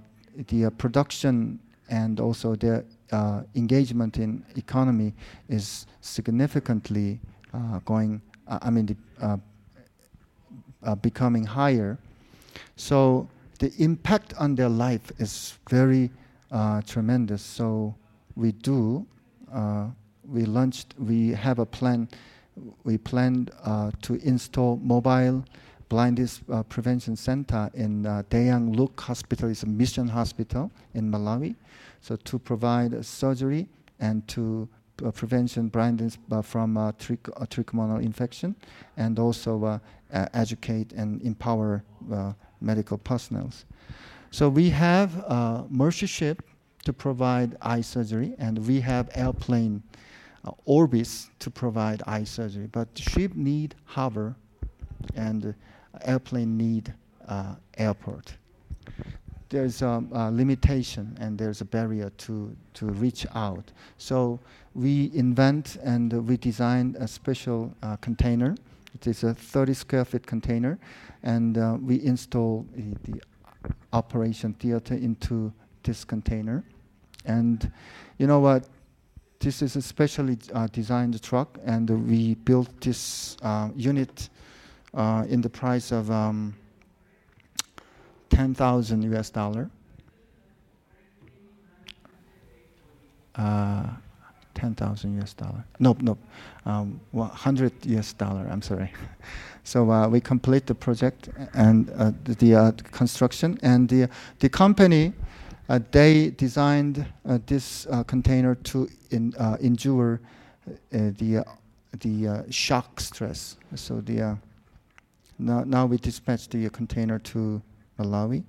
the 0.49 0.71
production 0.71 1.59
and 1.89 2.21
also 2.21 2.55
their 2.57 2.85
uh, 3.13 3.43
engagement 3.55 4.19
in 4.19 4.45
economy 4.57 5.13
is 5.49 5.87
significantly 6.01 7.21
uh, 7.53 7.79
going. 7.85 8.21
I 8.49 8.71
mean, 8.71 8.87
the, 8.87 9.41
becoming 11.03 11.45
higher. 11.45 11.99
So 12.77 13.29
the 13.61 13.73
impact 13.79 14.35
on 14.39 14.55
their 14.55 14.69
life 14.69 15.13
is 15.19 15.59
very 15.69 16.11
uh, 16.51 16.81
tremendous. 16.83 17.43
So 17.43 17.95
we 18.35 18.53
do. 18.53 19.07
Uh, 19.53 19.89
we 20.27 20.45
launched. 20.45 20.95
We 20.99 21.29
have 21.31 21.59
a 21.59 21.67
plan. 21.67 22.09
We 22.85 22.99
planned 22.99 23.51
uh, 23.65 23.91
to 24.03 24.15
install 24.27 24.77
mobile 24.83 25.45
blindness 25.91 26.41
uh, 26.51 26.63
prevention 26.63 27.17
center 27.17 27.69
in 27.75 28.07
uh, 28.07 28.23
Daeyang 28.31 28.75
Luke 28.75 28.99
Hospital. 29.01 29.51
It's 29.51 29.65
a 29.65 29.67
mission 29.67 30.09
hospital 30.09 30.71
in 30.95 31.11
Malawi. 31.11 31.57
So 32.01 32.17
to 32.17 32.39
provide 32.39 33.05
surgery 33.05 33.69
and 33.99 34.27
to 34.29 34.69
uh, 35.05 35.11
prevention 35.11 35.69
blindness 35.69 36.17
uh, 36.31 36.43
from 36.43 36.77
uh, 36.77 36.93
trich 36.93 37.29
uh, 37.37 37.45
trichomonar 37.47 38.03
infection, 38.03 38.55
and 38.97 39.19
also 39.19 39.65
uh, 39.65 39.79
educate 40.35 40.93
and 40.93 41.21
empower 41.23 41.83
medical 42.61 42.99
personnel. 42.99 43.51
So 44.31 44.49
we 44.49 44.71
have 44.71 45.17
a 45.17 45.67
Mercy 45.71 46.07
ship 46.07 46.43
to 46.85 46.93
provide 46.93 47.57
eye 47.63 47.81
surgery, 47.81 48.35
and 48.39 48.59
we 48.67 48.81
have 48.81 49.11
airplane 49.15 49.83
uh, 50.45 50.53
Orbis 50.67 51.31
to 51.41 51.51
provide 51.51 52.03
eye 52.07 52.25
surgery. 52.25 52.69
But 52.71 52.89
ship 52.97 53.35
need 53.35 53.75
harbor, 53.85 54.37
and 55.15 55.55
airplane 56.03 56.57
need 56.57 56.95
uh, 57.29 57.55
airport. 57.77 58.35
There's 59.49 59.83
a, 59.83 60.05
a, 60.13 60.31
limitation 60.31 61.17
and 61.21 61.37
there's 61.37 61.61
a 61.61 61.65
barrier 61.65 62.11
to, 62.19 62.57
to 62.75 62.87
reach 62.87 63.27
out. 63.35 63.73
So 63.99 64.39
we 64.75 65.11
invent 65.15 65.77
and 65.83 66.13
we 66.29 66.37
design 66.37 66.97
a 67.01 67.09
special 67.09 67.75
uh, 67.83 67.97
container. 67.97 68.55
It 68.95 69.07
is 69.07 69.25
a 69.25 69.35
30 69.35 69.75
square 69.75 70.05
feet 70.05 70.27
container, 70.27 70.79
and 71.23 71.59
uh, 71.59 71.79
we 71.81 72.03
install 72.03 72.67
the, 72.75 72.97
the 73.11 73.21
operation 73.93 74.55
theater 74.55 74.95
into 74.95 75.53
this 75.83 76.05
container. 76.05 76.65
And 77.25 77.71
you 78.19 78.27
know 78.27 78.41
what? 78.41 78.69
This 79.39 79.63
is 79.63 79.77
a 79.77 79.83
specially 79.83 80.39
uh, 80.53 80.67
designed 80.67 81.21
truck, 81.23 81.59
and 81.65 81.89
we 82.09 82.35
built 82.35 82.69
this 82.81 83.37
uh, 83.43 83.71
unit 83.75 84.29
uh, 84.95 85.25
in 85.29 85.41
the 85.41 85.51
price 85.51 85.93
of 85.93 86.11
um, 86.11 86.55
10,000 88.31 89.03
US 89.15 89.31
dollar. 89.31 89.71
Uh, 93.35 93.85
10,000 94.55 95.21
US 95.23 95.33
dollar. 95.33 95.65
Nope, 95.79 96.03
nope. 96.03 96.19
Um, 96.67 97.01
100 97.13 97.73
US 97.87 98.13
dollar, 98.13 98.47
I'm 98.51 98.63
sorry. 98.63 98.93
so 99.65 99.91
uh, 99.91 100.09
we 100.09 100.21
complete 100.21 100.67
the 100.67 100.75
project 100.75 101.31
and 101.55 101.91
uh, 101.91 102.13
the, 102.25 102.35
the 102.35 102.55
uh, 102.55 102.73
construction. 102.93 103.59
And 103.63 103.89
the, 103.89 104.09
the 104.41 104.49
company, 104.49 105.13
uh, 105.69 105.81
they 105.93 106.31
designed 106.31 107.07
uh, 107.27 107.39
this 107.47 107.87
uh, 107.91 108.03
container 108.05 108.55
to 108.55 108.89
in, 109.11 109.35
endure 109.61 110.21
the, 110.91 111.45
the 112.01 112.45
shock 112.51 113.01
stress. 113.01 113.57
So 113.75 114.01
the, 114.01 114.37
now, 115.41 115.65
now 115.65 115.87
we 115.87 115.97
dispatch 115.97 116.49
the 116.49 116.69
container 116.71 117.19
to 117.19 117.63
Malawi. 117.99 118.45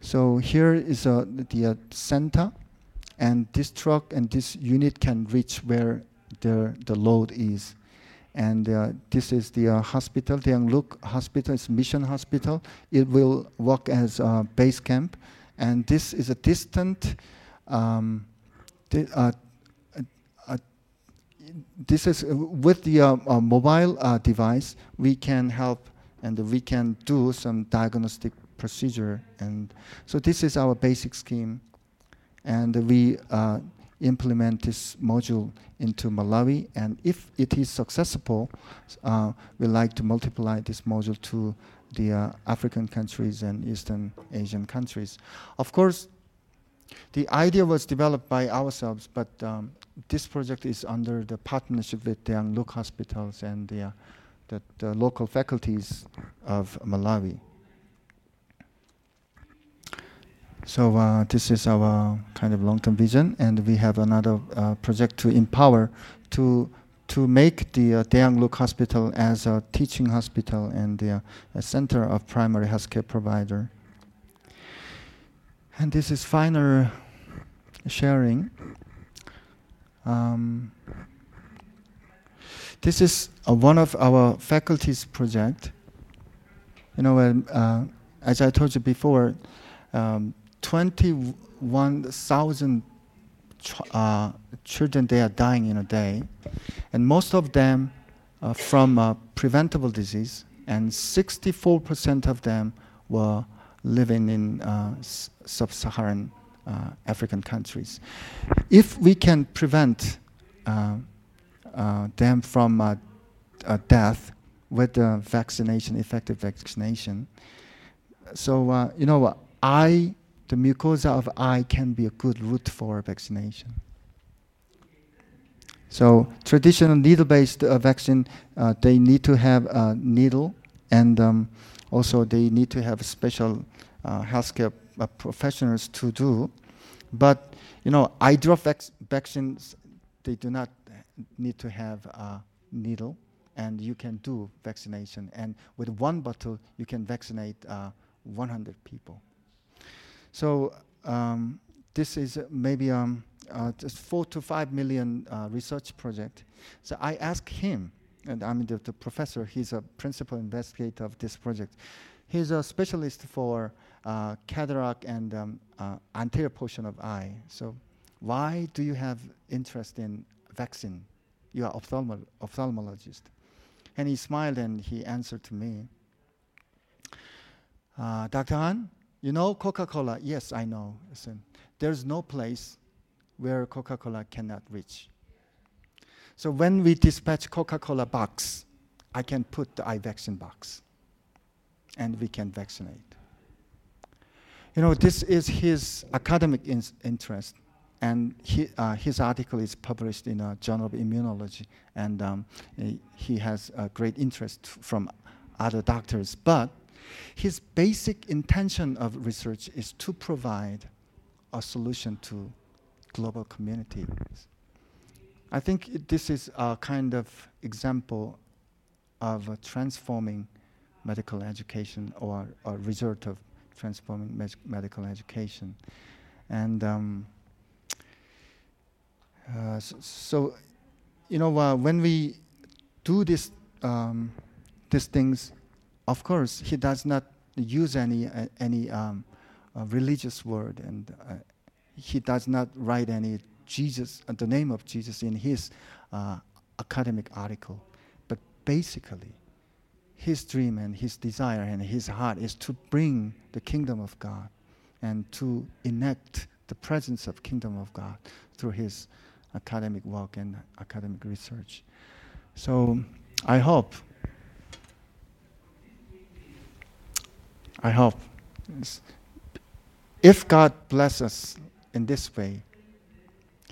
So 0.00 0.38
here 0.38 0.74
is 0.74 1.04
the 1.04 1.78
center 1.90 2.52
and 3.18 3.46
this 3.52 3.70
truck 3.70 4.12
and 4.12 4.30
this 4.30 4.56
unit 4.56 5.00
can 5.00 5.24
reach 5.26 5.58
where 5.58 6.02
the, 6.40 6.74
the 6.86 6.94
load 6.94 7.32
is. 7.32 7.74
And 8.34 8.68
uh, 8.68 8.88
this 9.10 9.32
is 9.32 9.50
the 9.50 9.68
uh, 9.68 9.82
hospital, 9.82 10.38
the 10.38 10.58
Luke 10.58 10.98
Hospital, 11.04 11.54
it's 11.54 11.68
Mission 11.68 12.02
Hospital. 12.02 12.62
It 12.90 13.06
will 13.08 13.50
work 13.58 13.88
as 13.88 14.18
a 14.18 14.46
base 14.56 14.80
camp. 14.80 15.16
And 15.56 15.86
this 15.86 16.12
is 16.12 16.30
a 16.30 16.34
distant, 16.34 17.14
um, 17.68 18.26
di 18.90 19.06
uh, 19.14 19.30
uh 20.48 20.56
this 21.86 22.08
is 22.08 22.24
uh, 22.24 22.34
with 22.34 22.82
the 22.82 23.00
uh, 23.02 23.40
mobile 23.40 23.94
device, 24.24 24.74
we 24.98 25.14
can 25.14 25.48
help 25.48 25.88
and 26.24 26.38
we 26.50 26.58
can 26.58 26.96
do 27.04 27.32
some 27.32 27.64
diagnostic 27.64 28.32
procedure. 28.56 29.22
And 29.40 29.72
so 30.06 30.18
this 30.18 30.42
is 30.42 30.56
our 30.56 30.74
basic 30.74 31.14
scheme 31.14 31.60
and 32.44 32.74
we 32.88 33.18
uh, 33.30 33.60
implement 34.00 34.62
this 34.62 34.96
module 34.96 35.52
into 35.80 36.10
Malawi. 36.10 36.68
And 36.74 36.98
if 37.04 37.30
it 37.36 37.54
is 37.58 37.68
successful, 37.68 38.50
uh, 39.02 39.32
we 39.58 39.66
like 39.66 39.92
to 39.94 40.02
multiply 40.02 40.60
this 40.60 40.80
module 40.82 41.20
to 41.22 41.54
the 41.94 42.12
uh, 42.12 42.32
African 42.46 42.88
countries 42.88 43.42
and 43.42 43.64
Eastern 43.66 44.10
Asian 44.32 44.64
countries. 44.64 45.18
Of 45.58 45.72
course, 45.72 46.08
the 47.12 47.28
idea 47.28 47.64
was 47.66 47.84
developed 47.84 48.28
by 48.30 48.48
ourselves, 48.48 49.08
but 49.12 49.28
um, 49.42 49.72
this 50.08 50.26
project 50.26 50.64
is 50.64 50.86
under 50.86 51.22
the 51.22 51.38
partnership 51.38 52.04
with 52.04 52.24
the 52.24 52.42
Luke 52.42 52.70
hospitals 52.70 53.42
and 53.42 53.68
the, 53.68 53.92
uh, 54.54 54.58
the, 54.78 54.86
the 54.86 54.94
local 54.94 55.26
faculties 55.26 56.06
of 56.46 56.78
Malawi. 56.84 57.38
So 60.66 60.96
uh, 60.96 61.24
this 61.28 61.50
is 61.50 61.66
our 61.66 62.18
kind 62.34 62.54
of 62.54 62.62
long-term 62.62 62.96
vision, 62.96 63.36
and 63.38 63.66
we 63.66 63.76
have 63.76 63.98
another 63.98 64.40
uh, 64.56 64.74
project 64.76 65.16
to 65.18 65.28
empower 65.28 65.90
to 66.30 66.70
to 67.06 67.28
make 67.28 67.70
the 67.72 67.96
uh, 67.96 68.28
Luke 68.30 68.56
Hospital 68.56 69.12
as 69.14 69.46
a 69.46 69.62
teaching 69.72 70.06
hospital 70.06 70.70
and 70.70 71.02
uh, 71.02 71.20
a 71.54 71.60
center 71.60 72.02
of 72.02 72.26
primary 72.26 72.66
healthcare 72.66 73.06
provider. 73.06 73.70
And 75.78 75.92
this 75.92 76.10
is 76.10 76.24
final 76.24 76.86
sharing. 77.86 78.50
Um, 80.06 80.72
this 82.84 83.00
is 83.00 83.30
uh, 83.48 83.54
one 83.54 83.78
of 83.78 83.96
our 83.98 84.36
faculty's 84.36 85.06
project. 85.06 85.72
You 86.98 87.04
know, 87.04 87.18
uh, 87.18 87.84
as 88.20 88.42
I 88.42 88.50
told 88.50 88.74
you 88.74 88.80
before, 88.82 89.34
um, 89.94 90.34
21,000 90.60 92.82
ch 93.58 93.80
uh, 93.90 94.32
children 94.64 95.06
they 95.06 95.22
are 95.22 95.30
dying 95.30 95.70
in 95.70 95.78
a 95.78 95.82
day, 95.82 96.24
and 96.92 97.06
most 97.06 97.34
of 97.34 97.52
them 97.52 97.90
from 98.52 98.98
uh, 98.98 99.14
preventable 99.34 99.88
disease, 99.88 100.44
and 100.66 100.90
64% 100.90 102.26
of 102.26 102.42
them 102.42 102.74
were 103.08 103.46
living 103.82 104.28
in 104.28 104.60
uh, 104.60 104.94
sub-Saharan 105.00 106.30
African 107.06 107.42
countries. 107.42 108.00
If 108.68 108.98
we 108.98 109.14
can 109.14 109.46
prevent 109.54 110.18
them 112.16 112.40
from 112.40 112.98
death 113.88 114.32
with 114.70 114.94
the 114.94 115.18
vaccination, 115.22 115.96
effective 115.96 116.38
vaccination, 116.38 117.26
so 118.34 118.92
you 118.96 119.06
know, 119.06 119.36
I 119.62 120.14
the 120.48 120.56
mucosa 120.56 121.06
of 121.06 121.28
eye 121.36 121.64
can 121.68 121.92
be 121.92 122.06
a 122.06 122.10
good 122.10 122.40
route 122.40 122.68
for 122.68 123.00
vaccination. 123.02 123.74
So 125.88 126.26
traditional 126.44 126.96
needle-based 126.96 127.62
uh, 127.62 127.78
vaccine, 127.78 128.26
uh, 128.56 128.74
they 128.80 128.98
need 128.98 129.22
to 129.24 129.36
have 129.36 129.66
a 129.66 129.94
needle, 129.94 130.54
and 130.90 131.20
um, 131.20 131.48
also 131.90 132.24
they 132.24 132.50
need 132.50 132.70
to 132.70 132.82
have 132.82 133.04
special 133.04 133.64
uh, 134.04 134.22
healthcare 134.22 134.72
uh, 134.98 135.06
professionals 135.06 135.88
to 135.88 136.10
do. 136.10 136.50
But 137.12 137.54
you 137.84 137.90
know, 137.90 138.12
eye 138.20 138.36
drop 138.36 138.60
vac 138.60 138.82
vaccines, 139.08 139.76
they 140.24 140.34
do 140.34 140.50
not 140.50 140.68
need 141.38 141.58
to 141.58 141.70
have 141.70 142.06
a 142.06 142.42
needle, 142.72 143.16
and 143.56 143.80
you 143.80 143.94
can 143.94 144.16
do 144.18 144.50
vaccination. 144.62 145.30
And 145.34 145.54
with 145.76 145.88
one 145.88 146.20
bottle, 146.20 146.58
you 146.76 146.86
can 146.86 147.04
vaccinate 147.04 147.56
uh, 147.68 147.90
100 148.24 148.74
people. 148.84 149.20
So 150.32 150.74
um, 151.04 151.60
this 151.94 152.16
is 152.16 152.38
maybe 152.50 152.90
um, 152.90 153.22
uh, 153.52 153.72
just 153.78 153.98
four 153.98 154.24
to 154.26 154.40
five 154.40 154.72
million 154.72 155.26
uh, 155.30 155.48
research 155.50 155.96
project. 155.96 156.44
So 156.82 156.96
I 157.00 157.16
asked 157.16 157.48
him, 157.48 157.92
and 158.26 158.42
I'm 158.42 158.64
the, 158.64 158.78
the, 158.78 158.92
professor, 158.92 159.44
he's 159.44 159.72
a 159.72 159.82
principal 159.96 160.38
investigator 160.38 161.04
of 161.04 161.18
this 161.18 161.36
project. 161.36 161.76
He's 162.26 162.50
a 162.50 162.62
specialist 162.62 163.22
for 163.22 163.72
uh, 164.04 164.36
cataract 164.46 165.04
and 165.04 165.34
um, 165.34 165.60
uh, 165.78 165.96
anterior 166.14 166.48
portion 166.48 166.86
of 166.86 166.98
eye. 167.00 167.34
So 167.48 167.76
why 168.20 168.68
do 168.72 168.82
you 168.82 168.94
have 168.94 169.20
interest 169.50 169.98
in 169.98 170.24
vaccine? 170.54 171.04
You 171.52 171.66
are 171.66 171.72
ophthalmo 171.72 172.24
ophthalmologist. 172.40 173.22
And 173.96 174.08
he 174.08 174.16
smiled 174.16 174.58
and 174.58 174.80
he 174.80 175.04
answered 175.04 175.42
to 175.44 175.54
me, 175.54 175.86
uh, 177.98 178.26
Dr. 178.28 178.56
Han, 178.56 178.90
you 179.20 179.32
know 179.32 179.54
Coca 179.54 179.86
Cola? 179.86 180.18
Yes, 180.20 180.52
I 180.52 180.64
know. 180.64 180.96
Listen, 181.10 181.42
there's 181.78 182.04
no 182.04 182.22
place 182.22 182.78
where 183.36 183.66
Coca 183.66 183.96
Cola 183.96 184.24
cannot 184.30 184.62
reach. 184.70 185.08
So 186.36 186.50
when 186.50 186.82
we 186.82 186.94
dispatch 186.94 187.48
Coca 187.50 187.78
Cola 187.78 188.04
box, 188.04 188.66
I 189.14 189.22
can 189.22 189.44
put 189.44 189.76
the 189.76 189.88
eye 189.88 189.98
vaccine 189.98 190.34
box 190.34 190.82
and 191.96 192.20
we 192.20 192.28
can 192.28 192.50
vaccinate. 192.50 193.14
you 194.74 194.82
know, 194.82 194.92
this 194.92 195.22
is 195.22 195.46
his 195.46 196.04
academic 196.12 196.66
in- 196.66 196.82
interest, 197.04 197.54
and 198.04 198.34
he, 198.42 198.68
uh, 198.76 198.94
his 198.94 199.18
article 199.18 199.58
is 199.58 199.74
published 199.74 200.26
in 200.26 200.38
a 200.42 200.58
journal 200.60 200.84
of 200.84 200.92
immunology, 200.92 201.64
and 201.96 202.20
um, 202.20 202.44
he 203.14 203.38
has 203.38 203.70
a 203.78 203.88
great 203.88 204.18
interest 204.18 204.66
from 204.66 205.08
other 205.58 205.80
doctors. 205.80 206.34
But 206.34 206.68
his 207.34 207.60
basic 207.60 208.28
intention 208.28 208.98
of 208.98 209.24
research 209.24 209.70
is 209.74 209.92
to 209.94 210.12
provide 210.12 210.84
a 211.54 211.62
solution 211.62 212.18
to 212.28 212.52
global 213.14 213.44
communities. 213.44 214.06
I 215.50 215.60
think 215.60 215.88
it, 215.88 216.06
this 216.06 216.28
is 216.28 216.50
a 216.58 216.76
kind 216.78 217.14
of 217.14 217.26
example 217.62 218.38
of 219.22 219.48
transforming 219.62 220.46
medical 221.06 221.42
education 221.42 222.12
or 222.20 222.46
a 222.66 222.76
result 222.76 223.26
of 223.26 223.38
transforming 223.78 224.36
med- 224.36 224.56
medical 224.66 225.06
education. 225.06 225.74
And 226.50 226.84
um, 226.84 227.26
uh, 229.52 229.78
so, 229.78 230.54
you 231.28 231.38
know, 231.38 231.56
uh, 231.58 231.74
when 231.74 232.00
we 232.00 232.36
do 233.04 233.24
this, 233.24 233.50
um, 233.82 234.32
these 234.90 235.06
things, 235.06 235.52
of 236.08 236.22
course, 236.24 236.60
he 236.60 236.76
does 236.76 237.04
not 237.04 237.24
use 237.56 237.96
any 237.96 238.26
uh, 238.26 238.46
any 238.60 238.90
um, 238.90 239.24
uh, 239.76 239.84
religious 239.86 240.44
word, 240.44 240.80
and 240.80 241.14
uh, 241.28 241.34
he 241.94 242.20
does 242.20 242.48
not 242.48 242.68
write 242.74 243.08
any 243.10 243.38
Jesus, 243.66 244.22
the 244.26 244.46
name 244.46 244.70
of 244.70 244.84
Jesus, 244.84 245.22
in 245.22 245.34
his 245.34 245.70
academic 246.78 247.28
article. 247.34 247.80
But 248.28 248.38
basically, 248.64 249.34
his 250.16 250.44
dream 250.44 250.78
and 250.78 250.94
his 250.94 251.16
desire 251.16 251.62
and 251.62 251.82
his 251.82 252.06
heart 252.06 252.38
is 252.38 252.54
to 252.56 252.72
bring 252.90 253.34
the 253.52 253.60
kingdom 253.60 254.00
of 254.00 254.18
God 254.18 254.48
and 255.02 255.30
to 255.32 255.66
enact 255.84 256.46
the 256.68 256.74
presence 256.74 257.26
of 257.26 257.42
kingdom 257.42 257.78
of 257.78 257.92
God 257.92 258.16
through 258.56 258.70
his 258.70 259.08
academic 259.54 260.04
work 260.04 260.36
and 260.36 260.56
academic 260.80 261.24
research. 261.24 261.82
So 262.54 262.98
I 263.44 263.58
hope, 263.58 263.94
I 267.82 267.90
hope, 267.90 268.18
if 270.22 270.46
God 270.48 270.72
bless 270.88 271.20
us 271.20 271.56
in 271.92 272.06
this 272.06 272.34
way, 272.36 272.62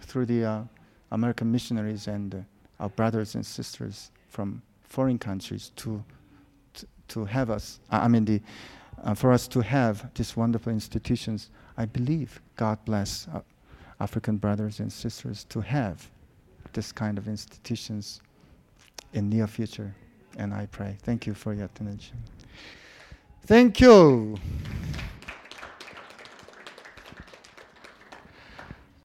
through 0.00 0.26
the 0.26 0.44
uh, 0.44 0.62
American 1.10 1.50
missionaries 1.50 2.06
and 2.06 2.34
uh, 2.34 2.38
our 2.80 2.90
brothers 2.90 3.34
and 3.34 3.46
sisters 3.46 4.10
from 4.28 4.60
foreign 4.82 5.18
countries 5.18 5.70
to 5.76 6.04
to 7.12 7.26
have 7.26 7.50
us, 7.50 7.78
I 7.90 8.08
mean, 8.08 8.24
the, 8.24 8.40
uh, 9.04 9.12
for 9.14 9.32
us 9.32 9.46
to 9.48 9.60
have 9.60 10.12
these 10.14 10.34
wonderful 10.34 10.72
institutions, 10.72 11.50
I 11.76 11.84
believe 11.84 12.40
God 12.56 12.78
bless 12.86 13.28
uh, 13.34 13.40
African 14.02 14.36
brothers 14.36 14.80
and 14.80 14.92
sisters 14.92 15.44
to 15.44 15.60
have 15.60 16.10
this 16.72 16.90
kind 16.90 17.18
of 17.18 17.28
institutions 17.28 18.20
in 19.12 19.28
near 19.28 19.46
future. 19.46 19.94
And 20.36 20.52
I 20.52 20.66
pray. 20.66 20.96
Thank 21.02 21.26
you 21.26 21.34
for 21.34 21.54
your 21.54 21.66
attention. 21.66 22.16
Thank 23.46 23.80
you. 23.80 24.36